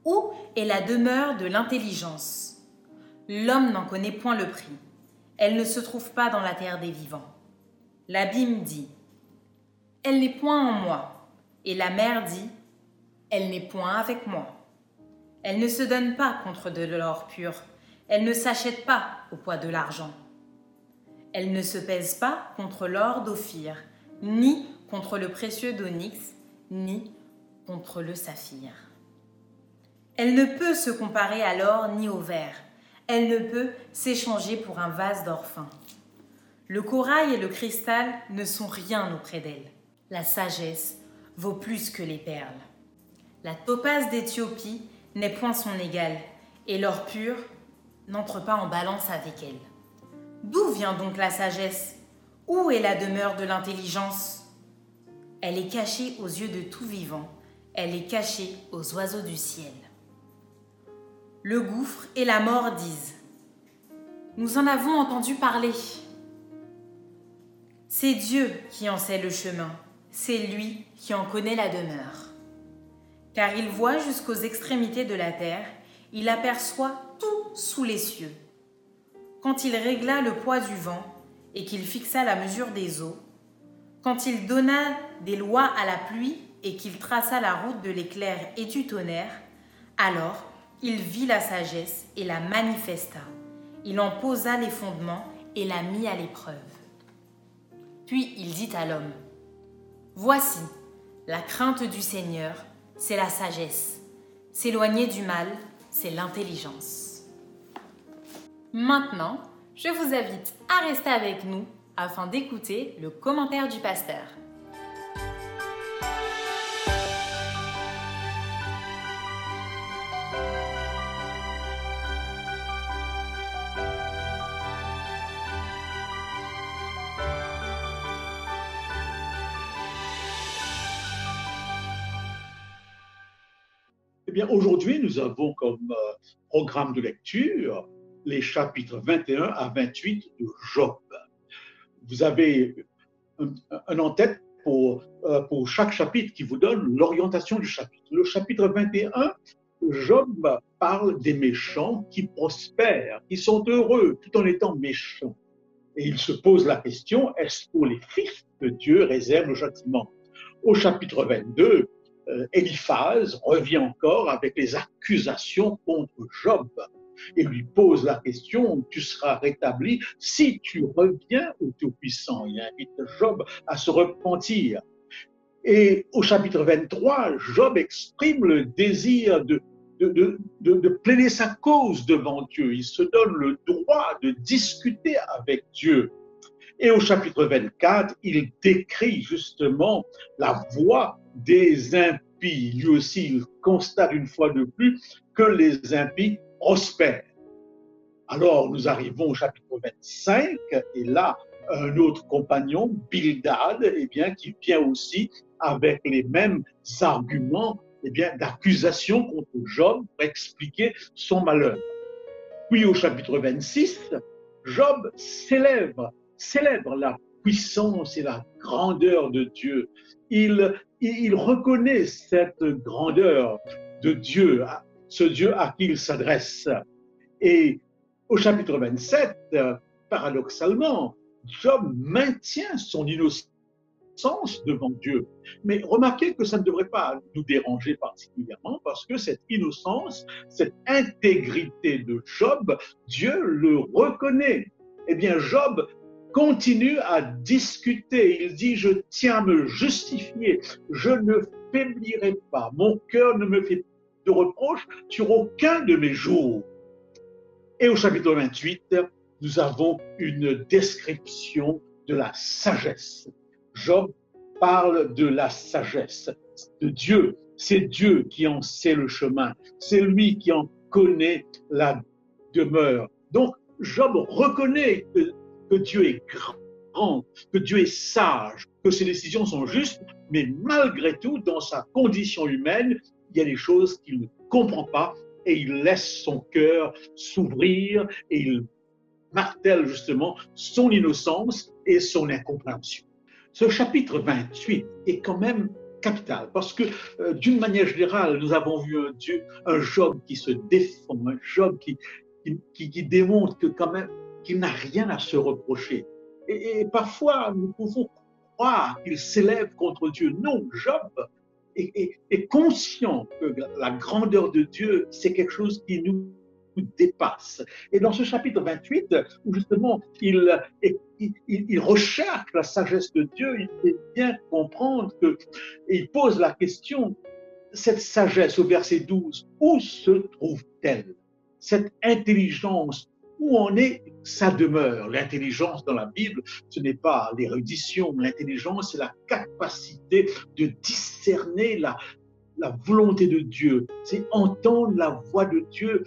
Où 0.04 0.32
est 0.56 0.64
la 0.64 0.80
demeure 0.80 1.36
de 1.36 1.46
l'intelligence? 1.46 2.56
L'homme 3.28 3.72
n'en 3.72 3.86
connaît 3.86 4.12
point 4.12 4.36
le 4.36 4.48
prix. 4.48 4.76
Elle 5.36 5.54
ne 5.54 5.64
se 5.64 5.80
trouve 5.80 6.10
pas 6.12 6.30
dans 6.30 6.40
la 6.40 6.54
terre 6.54 6.80
des 6.80 6.90
vivants. 6.90 7.34
L'abîme 8.08 8.62
dit 8.62 8.88
elle 10.02 10.20
n'est 10.20 10.30
point 10.30 10.66
en 10.66 10.72
moi. 10.72 11.28
Et 11.64 11.74
la 11.74 11.90
mère 11.90 12.24
dit, 12.24 12.48
elle 13.30 13.50
n'est 13.50 13.60
point 13.68 13.96
avec 13.96 14.26
moi. 14.26 14.46
Elle 15.42 15.58
ne 15.58 15.68
se 15.68 15.82
donne 15.82 16.16
pas 16.16 16.38
contre 16.42 16.70
de 16.70 16.82
l'or 16.82 17.26
pur. 17.26 17.52
Elle 18.08 18.24
ne 18.24 18.32
s'achète 18.32 18.86
pas 18.86 19.18
au 19.30 19.36
poids 19.36 19.58
de 19.58 19.68
l'argent. 19.68 20.10
Elle 21.32 21.52
ne 21.52 21.62
se 21.62 21.78
pèse 21.78 22.14
pas 22.14 22.52
contre 22.56 22.88
l'or 22.88 23.22
d'Ophir, 23.22 23.76
ni 24.22 24.66
contre 24.90 25.18
le 25.18 25.28
précieux 25.28 25.72
d'onyx, 25.72 26.18
ni 26.70 27.12
contre 27.66 28.02
le 28.02 28.14
saphir. 28.14 28.70
Elle 30.16 30.34
ne 30.34 30.44
peut 30.44 30.74
se 30.74 30.90
comparer 30.90 31.42
à 31.42 31.56
l'or 31.56 31.88
ni 31.96 32.08
au 32.08 32.18
verre. 32.18 32.56
Elle 33.06 33.28
ne 33.28 33.38
peut 33.38 33.70
s'échanger 33.92 34.56
pour 34.56 34.78
un 34.78 34.90
vase 34.90 35.24
d'or 35.24 35.46
fin. 35.46 35.68
Le 36.68 36.82
corail 36.82 37.34
et 37.34 37.38
le 37.38 37.48
cristal 37.48 38.12
ne 38.30 38.44
sont 38.44 38.66
rien 38.66 39.14
auprès 39.14 39.40
d'elle 39.40 39.70
la 40.10 40.24
sagesse 40.24 40.98
vaut 41.36 41.54
plus 41.54 41.90
que 41.90 42.02
les 42.02 42.18
perles. 42.18 42.46
La 43.44 43.54
topaze 43.54 44.10
d'Éthiopie 44.10 44.82
n'est 45.14 45.32
point 45.32 45.54
son 45.54 45.72
égale, 45.78 46.18
et 46.66 46.78
l'or 46.78 47.06
pur 47.06 47.36
n'entre 48.08 48.44
pas 48.44 48.56
en 48.56 48.68
balance 48.68 49.08
avec 49.10 49.34
elle. 49.42 49.69
D'où 50.42 50.70
vient 50.70 50.94
donc 50.94 51.16
la 51.16 51.30
sagesse? 51.30 51.96
Où 52.46 52.70
est 52.70 52.80
la 52.80 52.96
demeure 52.96 53.36
de 53.36 53.44
l'intelligence? 53.44 54.44
Elle 55.42 55.58
est 55.58 55.68
cachée 55.68 56.16
aux 56.20 56.26
yeux 56.26 56.48
de 56.48 56.62
tout 56.62 56.86
vivant, 56.86 57.28
elle 57.74 57.94
est 57.94 58.06
cachée 58.06 58.56
aux 58.72 58.94
oiseaux 58.94 59.22
du 59.22 59.36
ciel. 59.36 59.72
le 61.42 61.60
gouffre 61.60 62.06
et 62.16 62.24
la 62.24 62.40
mort 62.40 62.74
disent 62.74 63.14
Nous 64.36 64.58
en 64.58 64.66
avons 64.66 64.98
entendu 64.98 65.34
parler. 65.34 65.72
C'est 67.88 68.14
Dieu 68.14 68.52
qui 68.70 68.88
en 68.88 68.98
sait 68.98 69.22
le 69.22 69.30
chemin, 69.30 69.70
c'est 70.10 70.38
lui 70.46 70.84
qui 70.96 71.14
en 71.14 71.24
connaît 71.24 71.56
la 71.56 71.68
demeure. 71.68 72.28
Car 73.34 73.56
il 73.56 73.68
voit 73.68 73.98
jusqu'aux 73.98 74.34
extrémités 74.34 75.04
de 75.04 75.14
la 75.14 75.32
terre, 75.32 75.66
il 76.12 76.28
aperçoit 76.28 77.00
tout 77.18 77.56
sous 77.56 77.84
les 77.84 77.98
cieux. 77.98 78.32
Quand 79.42 79.64
il 79.64 79.74
régla 79.74 80.20
le 80.20 80.34
poids 80.34 80.60
du 80.60 80.74
vent 80.74 81.02
et 81.54 81.64
qu'il 81.64 81.82
fixa 81.82 82.24
la 82.24 82.36
mesure 82.36 82.68
des 82.68 83.00
eaux, 83.00 83.16
quand 84.02 84.26
il 84.26 84.46
donna 84.46 84.96
des 85.24 85.36
lois 85.36 85.70
à 85.80 85.86
la 85.86 85.96
pluie 85.96 86.38
et 86.62 86.76
qu'il 86.76 86.98
traça 86.98 87.40
la 87.40 87.54
route 87.54 87.82
de 87.82 87.90
l'éclair 87.90 88.38
et 88.56 88.66
du 88.66 88.86
tonnerre, 88.86 89.32
alors 89.96 90.44
il 90.82 90.96
vit 90.96 91.26
la 91.26 91.40
sagesse 91.40 92.06
et 92.16 92.24
la 92.24 92.40
manifesta. 92.40 93.20
Il 93.84 93.98
en 94.00 94.10
posa 94.10 94.58
les 94.58 94.70
fondements 94.70 95.24
et 95.56 95.64
la 95.64 95.82
mit 95.82 96.06
à 96.06 96.16
l'épreuve. 96.16 96.56
Puis 98.06 98.34
il 98.36 98.52
dit 98.52 98.70
à 98.74 98.84
l'homme, 98.84 99.12
Voici, 100.16 100.60
la 101.26 101.40
crainte 101.40 101.82
du 101.82 102.02
Seigneur, 102.02 102.66
c'est 102.96 103.16
la 103.16 103.28
sagesse. 103.28 104.00
S'éloigner 104.52 105.06
du 105.06 105.22
mal, 105.22 105.46
c'est 105.90 106.10
l'intelligence. 106.10 107.09
Maintenant, 108.72 109.42
je 109.74 109.88
vous 109.88 110.14
invite 110.14 110.54
à 110.68 110.86
rester 110.86 111.10
avec 111.10 111.44
nous 111.44 111.66
afin 111.96 112.28
d'écouter 112.28 112.94
le 113.02 113.10
commentaire 113.10 113.66
du 113.66 113.80
pasteur. 113.80 114.22
Eh 134.28 134.32
bien, 134.32 134.48
aujourd'hui, 134.48 135.00
nous 135.02 135.18
avons 135.18 135.54
comme 135.54 135.90
euh, 135.90 136.12
programme 136.50 136.92
de 136.92 137.00
lecture 137.00 137.88
les 138.24 138.42
chapitres 138.42 139.00
21 139.04 139.42
à 139.42 139.72
28 139.74 140.30
de 140.40 140.46
Job. 140.74 140.96
Vous 142.08 142.22
avez 142.22 142.86
un, 143.38 143.98
en-tête 143.98 144.40
pour, 144.64 145.04
euh, 145.24 145.42
pour 145.42 145.68
chaque 145.68 145.92
chapitre 145.92 146.32
qui 146.34 146.42
vous 146.42 146.56
donne 146.56 146.96
l'orientation 146.96 147.58
du 147.58 147.66
chapitre. 147.66 148.04
Le 148.10 148.24
chapitre 148.24 148.68
21, 148.68 149.34
Job 149.90 150.60
parle 150.78 151.18
des 151.20 151.34
méchants 151.34 152.06
qui 152.10 152.24
prospèrent, 152.24 153.20
qui 153.28 153.36
sont 153.36 153.64
heureux 153.66 154.18
tout 154.22 154.36
en 154.36 154.44
étant 154.44 154.74
méchants. 154.76 155.36
Et 155.96 156.06
il 156.06 156.18
se 156.18 156.32
pose 156.32 156.66
la 156.66 156.76
question, 156.76 157.34
est-ce 157.36 157.68
pour 157.70 157.86
les 157.86 158.00
fils 158.08 158.46
que 158.60 158.66
Dieu 158.66 159.04
réserve 159.04 159.48
le 159.48 159.54
châtiment? 159.54 160.10
Au 160.62 160.74
chapitre 160.74 161.24
22, 161.24 161.88
euh, 162.28 162.46
Eliphaz 162.52 163.40
revient 163.42 163.78
encore 163.78 164.30
avec 164.30 164.56
les 164.56 164.76
accusations 164.76 165.78
contre 165.86 166.12
Job 166.42 166.68
et 167.36 167.44
lui 167.44 167.64
pose 167.64 168.04
la 168.04 168.16
question, 168.24 168.86
tu 168.90 169.00
seras 169.00 169.38
rétabli 169.38 170.00
si 170.18 170.60
tu 170.60 170.84
reviens 170.96 171.52
au 171.60 171.70
Tout-Puissant. 171.78 172.46
Il 172.46 172.60
invite 172.60 172.90
Job 173.18 173.44
à 173.66 173.76
se 173.76 173.90
repentir. 173.90 174.80
Et 175.64 176.06
au 176.12 176.22
chapitre 176.22 176.62
23, 176.62 177.34
Job 177.54 177.76
exprime 177.76 178.44
le 178.44 178.64
désir 178.64 179.44
de, 179.44 179.60
de, 180.00 180.08
de, 180.08 180.72
de, 180.72 180.88
plaider 180.88 181.28
sa 181.28 181.54
cause 181.60 182.06
devant 182.06 182.48
Dieu. 182.50 182.72
Il 182.72 182.84
se 182.84 183.02
donne 183.02 183.34
le 183.34 183.58
droit 183.66 184.18
de 184.22 184.30
discuter 184.30 185.16
avec 185.38 185.64
Dieu. 185.74 186.10
Et 186.78 186.90
au 186.90 186.98
chapitre 186.98 187.44
24, 187.44 188.14
il 188.22 188.50
décrit 188.62 189.20
justement 189.20 190.02
la 190.38 190.64
voie 190.72 191.20
des 191.34 191.94
impies. 191.94 192.72
Lui 192.72 192.88
aussi, 192.88 193.34
il 193.34 193.44
constate 193.60 194.12
une 194.12 194.26
fois 194.26 194.50
de 194.50 194.64
plus 194.64 194.98
que 195.34 195.42
les 195.42 195.92
impies 195.92 196.38
prospèrent. 196.60 197.24
Alors 198.28 198.70
nous 198.70 198.86
arrivons 198.86 199.30
au 199.30 199.34
chapitre 199.34 199.80
25 199.82 200.56
et 200.94 201.04
là, 201.04 201.36
un 201.70 201.96
autre 201.96 202.26
compagnon, 202.28 202.90
Bildad, 203.10 203.78
eh 203.82 204.06
bien, 204.06 204.34
qui 204.34 204.54
vient 204.62 204.80
aussi 204.80 205.30
avec 205.60 206.00
les 206.04 206.22
mêmes 206.22 206.62
arguments 207.00 207.80
eh 208.04 208.10
bien, 208.10 208.36
d'accusation 208.36 209.24
contre 209.24 209.50
Job 209.64 210.04
pour 210.16 210.24
expliquer 210.24 210.94
son 211.14 211.42
malheur. 211.42 211.78
Puis 212.70 212.84
au 212.84 212.94
chapitre 212.94 213.38
26, 213.38 214.12
Job 214.64 215.10
célèbre, 215.16 216.12
célèbre 216.36 216.94
la 216.96 217.16
puissance 217.42 218.16
et 218.16 218.22
la 218.22 218.44
grandeur 218.58 219.30
de 219.30 219.44
Dieu. 219.44 219.88
Il, 220.30 220.74
il 221.00 221.34
reconnaît 221.34 222.06
cette 222.06 222.62
grandeur 222.62 223.58
de 224.02 224.12
Dieu, 224.12 224.64
ce 225.10 225.24
Dieu 225.24 225.54
à 225.58 225.74
qui 225.76 225.84
il 225.86 225.98
s'adresse. 225.98 226.66
Et 227.42 227.80
au 228.30 228.38
chapitre 228.38 228.78
27, 228.78 229.36
paradoxalement, 230.08 231.14
Job 231.46 231.92
maintient 231.96 232.76
son 232.78 233.06
innocence 233.06 233.48
devant 234.66 234.90
Dieu. 234.90 235.26
Mais 235.64 235.80
remarquez 235.82 236.34
que 236.34 236.44
ça 236.44 236.58
ne 236.58 236.62
devrait 236.62 236.88
pas 236.88 237.18
nous 237.34 237.42
déranger 237.44 237.96
particulièrement 237.96 238.80
parce 238.84 239.04
que 239.04 239.16
cette 239.16 239.40
innocence, 239.48 240.26
cette 240.48 240.74
intégrité 240.86 241.98
de 241.98 242.22
Job, 242.24 242.76
Dieu 243.08 243.40
le 243.40 243.78
reconnaît. 243.92 244.66
Eh 245.08 245.14
bien, 245.14 245.38
Job 245.38 245.86
continue 246.32 246.98
à 246.98 247.22
discuter. 247.22 248.44
Il 248.44 248.54
dit, 248.54 248.76
je 248.76 248.90
tiens 249.08 249.36
à 249.36 249.44
me 249.44 249.66
justifier, 249.66 250.60
je 250.90 251.10
ne 251.10 251.40
faiblirai 251.72 252.36
pas, 252.50 252.70
mon 252.74 253.00
cœur 253.08 253.38
ne 253.38 253.46
me 253.46 253.62
fait 253.62 253.84
de 254.26 254.30
reproche 254.30 254.86
sur 255.08 255.30
aucun 255.30 255.80
de 255.80 255.96
mes 255.96 256.12
jours. 256.12 256.62
Et 257.78 257.88
au 257.88 257.96
chapitre 257.96 258.34
28, 258.34 258.96
nous 259.40 259.58
avons 259.58 259.98
une 260.18 260.64
description 260.68 261.80
de 262.08 262.14
la 262.14 262.30
sagesse. 262.34 263.28
Job 263.74 264.12
parle 264.60 265.14
de 265.14 265.26
la 265.26 265.48
sagesse 265.48 266.30
de 266.80 266.88
Dieu. 266.90 267.36
C'est 267.56 267.80
Dieu 267.80 268.24
qui 268.28 268.46
en 268.46 268.62
sait 268.62 268.94
le 268.94 269.08
chemin. 269.08 269.54
C'est 269.78 270.00
lui 270.00 270.38
qui 270.38 270.52
en 270.52 270.70
connaît 270.90 271.46
la 271.70 272.02
demeure. 272.52 273.08
Donc, 273.30 273.54
Job 273.80 274.12
reconnaît 274.28 275.06
que, 275.14 275.32
que 275.70 275.76
Dieu 275.76 276.06
est 276.06 276.22
grand, 276.28 277.24
que 277.52 277.58
Dieu 277.58 277.78
est 277.78 277.86
sage, 277.86 278.66
que 278.84 278.90
ses 278.90 279.04
décisions 279.04 279.46
sont 279.46 279.66
justes, 279.66 280.02
mais 280.30 280.48
malgré 280.62 281.18
tout, 281.18 281.38
dans 281.38 281.60
sa 281.60 281.86
condition 281.94 282.46
humaine, 282.46 283.00
il 283.30 283.38
y 283.38 283.40
a 283.40 283.44
des 283.44 283.56
choses 283.56 283.98
qu'il 284.02 284.20
ne 284.20 284.26
comprend 284.48 284.84
pas 284.84 285.14
et 285.46 285.58
il 285.58 285.82
laisse 285.82 286.22
son 286.22 286.40
cœur 286.52 286.92
s'ouvrir 287.14 288.06
et 288.30 288.40
il 288.40 288.66
martèle 289.32 289.86
justement 289.86 290.36
son 290.54 290.90
innocence 290.90 291.72
et 291.86 292.00
son 292.00 292.28
incompréhension. 292.28 293.06
Ce 293.52 293.68
chapitre 293.68 294.18
28 294.18 294.86
est 295.06 295.20
quand 295.20 295.38
même 295.38 295.70
capital 296.00 296.50
parce 296.52 296.72
que 296.72 296.84
euh, 297.20 297.34
d'une 297.34 297.58
manière 297.58 297.86
générale, 297.86 298.38
nous 298.38 298.52
avons 298.52 298.80
vu 298.82 298.98
un 298.98 299.12
Dieu, 299.12 299.44
un 299.66 299.80
Job 299.80 300.20
qui 300.26 300.36
se 300.36 300.50
défend, 300.50 301.16
un 301.26 301.38
Job 301.42 301.78
qui, 301.78 301.98
qui, 302.72 303.02
démontre 303.02 303.58
que 303.58 303.66
quand 303.66 303.92
même 303.92 304.08
qu'il 304.42 304.58
n'a 304.58 304.68
rien 304.68 305.10
à 305.10 305.18
se 305.18 305.36
reprocher. 305.36 306.06
Et 306.48 306.86
parfois, 306.90 307.52
nous 307.54 307.72
pouvons 307.72 308.08
croire 308.56 309.00
qu'il 309.04 309.18
s'élève 309.18 309.74
contre 309.74 310.10
Dieu. 310.10 310.30
Non, 310.40 310.66
Job 310.72 311.10
est, 311.76 312.46
conscient 312.48 313.26
que 313.40 313.54
la 313.78 313.90
grandeur 313.92 314.52
de 314.52 314.62
Dieu, 314.62 315.06
c'est 315.10 315.32
quelque 315.32 315.52
chose 315.52 315.82
qui 315.86 316.02
nous 316.02 316.32
dépasse. 316.96 317.62
Et 317.92 318.00
dans 318.00 318.12
ce 318.12 318.22
chapitre 318.22 318.60
28, 318.60 319.14
où 319.44 319.54
justement 319.54 320.00
il, 320.20 320.60
il, 321.18 321.34
il, 321.48 321.80
recherche 321.80 322.46
la 322.54 322.62
sagesse 322.62 323.12
de 323.12 323.28
Dieu, 323.34 323.60
il 323.60 323.68
fait 323.82 323.96
bien 324.14 324.36
comprendre 324.50 325.12
que, 325.20 325.36
il 325.88 326.08
pose 326.08 326.38
la 326.38 326.52
question, 326.52 327.14
cette 327.72 328.00
sagesse 328.00 328.58
au 328.58 328.64
verset 328.64 329.00
12, 329.00 329.48
où 329.60 329.80
se 329.80 330.10
trouve-t-elle? 330.10 331.14
Cette 331.58 331.92
intelligence 332.02 333.09
où 333.40 333.58
en 333.58 333.74
est 333.76 334.02
sa 334.22 334.50
demeure? 334.50 335.08
L'intelligence 335.08 335.84
dans 335.84 335.94
la 335.94 336.06
Bible, 336.06 336.42
ce 336.68 336.78
n'est 336.80 336.94
pas 336.94 337.32
l'érudition, 337.36 338.14
l'intelligence, 338.18 338.92
c'est 338.92 338.98
la 338.98 339.12
capacité 339.26 340.28
de 340.56 340.66
discerner 340.82 341.78
la, 341.78 341.96
la 342.58 342.76
volonté 342.84 343.26
de 343.26 343.40
Dieu, 343.40 343.86
c'est 344.04 344.26
entendre 344.30 344.94
la 344.96 345.22
voix 345.32 345.46
de 345.46 345.64
Dieu 345.70 346.04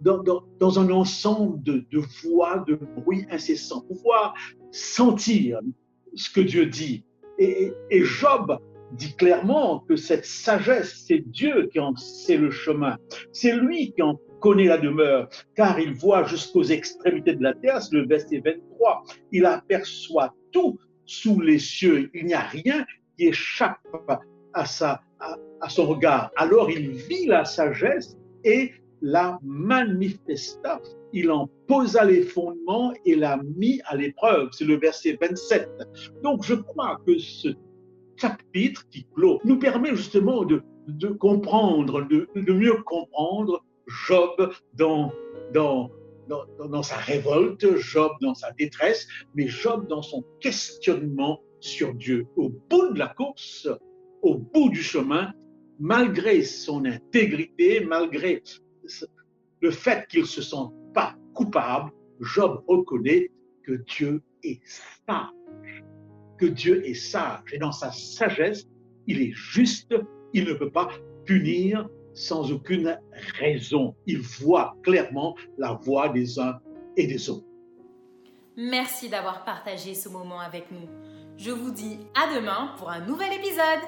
dans, 0.00 0.22
dans, 0.22 0.44
dans 0.60 0.78
un 0.78 0.90
ensemble 0.90 1.62
de, 1.64 1.84
de 1.90 2.02
voix, 2.22 2.64
de 2.68 2.76
bruits 2.76 3.26
incessants, 3.30 3.80
pouvoir 3.82 4.34
sentir 4.70 5.58
ce 6.14 6.30
que 6.30 6.40
Dieu 6.40 6.66
dit. 6.66 7.04
Et, 7.38 7.72
et 7.90 8.04
Job 8.04 8.58
dit 8.92 9.14
clairement 9.16 9.80
que 9.80 9.96
cette 9.96 10.24
sagesse, 10.24 11.04
c'est 11.06 11.18
Dieu 11.18 11.68
qui 11.72 11.78
en 11.80 11.94
sait 11.96 12.36
le 12.36 12.50
chemin. 12.50 12.96
C'est 13.32 13.54
lui 13.54 13.92
qui 13.92 14.02
en 14.02 14.18
connaît 14.40 14.66
la 14.66 14.78
demeure, 14.78 15.28
car 15.54 15.78
il 15.78 15.94
voit 15.94 16.24
jusqu'aux 16.24 16.64
extrémités 16.64 17.34
de 17.34 17.42
la 17.42 17.54
terre, 17.54 17.82
c'est 17.82 17.94
le 17.94 18.06
verset 18.06 18.42
23. 18.44 19.04
Il 19.32 19.46
aperçoit 19.46 20.34
tout 20.52 20.78
sous 21.06 21.40
les 21.40 21.58
cieux. 21.58 22.10
Il 22.14 22.26
n'y 22.26 22.34
a 22.34 22.40
rien 22.40 22.84
qui 23.16 23.26
échappe 23.26 23.78
à, 24.54 24.64
sa, 24.64 25.00
à, 25.20 25.68
son 25.68 25.86
regard. 25.86 26.30
Alors 26.36 26.70
il 26.70 26.90
vit 26.90 27.26
la 27.26 27.44
sagesse 27.44 28.16
et 28.44 28.72
la 29.00 29.38
manifesta. 29.42 30.80
Il 31.12 31.30
en 31.30 31.48
posa 31.66 32.04
les 32.04 32.22
fondements 32.22 32.92
et 33.04 33.14
l'a 33.14 33.40
mis 33.56 33.80
à 33.86 33.96
l'épreuve. 33.96 34.48
C'est 34.52 34.64
le 34.64 34.78
verset 34.78 35.16
27. 35.20 35.68
Donc 36.22 36.44
je 36.44 36.54
crois 36.54 37.00
que 37.06 37.18
ce 37.18 37.48
chapitre 38.16 38.86
qui 38.90 39.06
clôt 39.14 39.40
nous 39.44 39.58
permet 39.58 39.94
justement 39.94 40.44
de, 40.44 40.62
de 40.88 41.08
comprendre, 41.08 42.02
de, 42.08 42.28
de, 42.34 42.52
mieux 42.52 42.82
comprendre 42.84 43.64
Job 44.06 44.52
dans, 44.74 45.12
dans, 45.52 45.90
dans, 46.28 46.44
dans, 46.68 46.82
sa 46.82 46.96
révolte, 46.96 47.76
Job 47.76 48.12
dans 48.20 48.34
sa 48.34 48.52
détresse, 48.52 49.08
mais 49.34 49.48
Job 49.48 49.86
dans 49.88 50.02
son 50.02 50.24
questionnement 50.40 51.40
sur 51.60 51.94
Dieu. 51.94 52.26
Au 52.36 52.50
bout 52.50 52.92
de 52.92 52.98
la 52.98 53.08
course, 53.08 53.68
au 54.22 54.36
bout 54.36 54.70
du 54.70 54.82
chemin, 54.82 55.32
malgré 55.78 56.42
son 56.42 56.84
intégrité, 56.84 57.80
malgré 57.80 58.42
le 59.60 59.70
fait 59.70 60.06
qu'il 60.08 60.20
ne 60.20 60.26
se 60.26 60.42
sent 60.42 60.66
pas 60.94 61.16
coupable, 61.34 61.90
Job 62.20 62.62
reconnaît 62.66 63.30
que 63.62 63.72
Dieu 63.72 64.22
est 64.42 64.60
sage. 65.06 65.84
Que 66.38 66.46
Dieu 66.46 66.86
est 66.86 66.94
sage. 66.94 67.52
Et 67.52 67.58
dans 67.58 67.72
sa 67.72 67.90
sagesse, 67.92 68.66
il 69.06 69.20
est 69.22 69.32
juste, 69.32 69.94
il 70.32 70.44
ne 70.44 70.54
peut 70.54 70.70
pas 70.70 70.88
punir 71.24 71.88
sans 72.18 72.50
aucune 72.50 72.98
raison. 73.38 73.94
Il 74.06 74.20
voit 74.20 74.76
clairement 74.82 75.36
la 75.56 75.72
voix 75.72 76.08
des 76.08 76.38
uns 76.38 76.58
et 76.96 77.06
des 77.06 77.30
autres. 77.30 77.46
Merci 78.56 79.08
d'avoir 79.08 79.44
partagé 79.44 79.94
ce 79.94 80.08
moment 80.08 80.40
avec 80.40 80.70
nous. 80.72 80.88
Je 81.36 81.52
vous 81.52 81.70
dis 81.70 81.98
à 82.16 82.34
demain 82.34 82.74
pour 82.76 82.90
un 82.90 83.00
nouvel 83.00 83.32
épisode. 83.34 83.80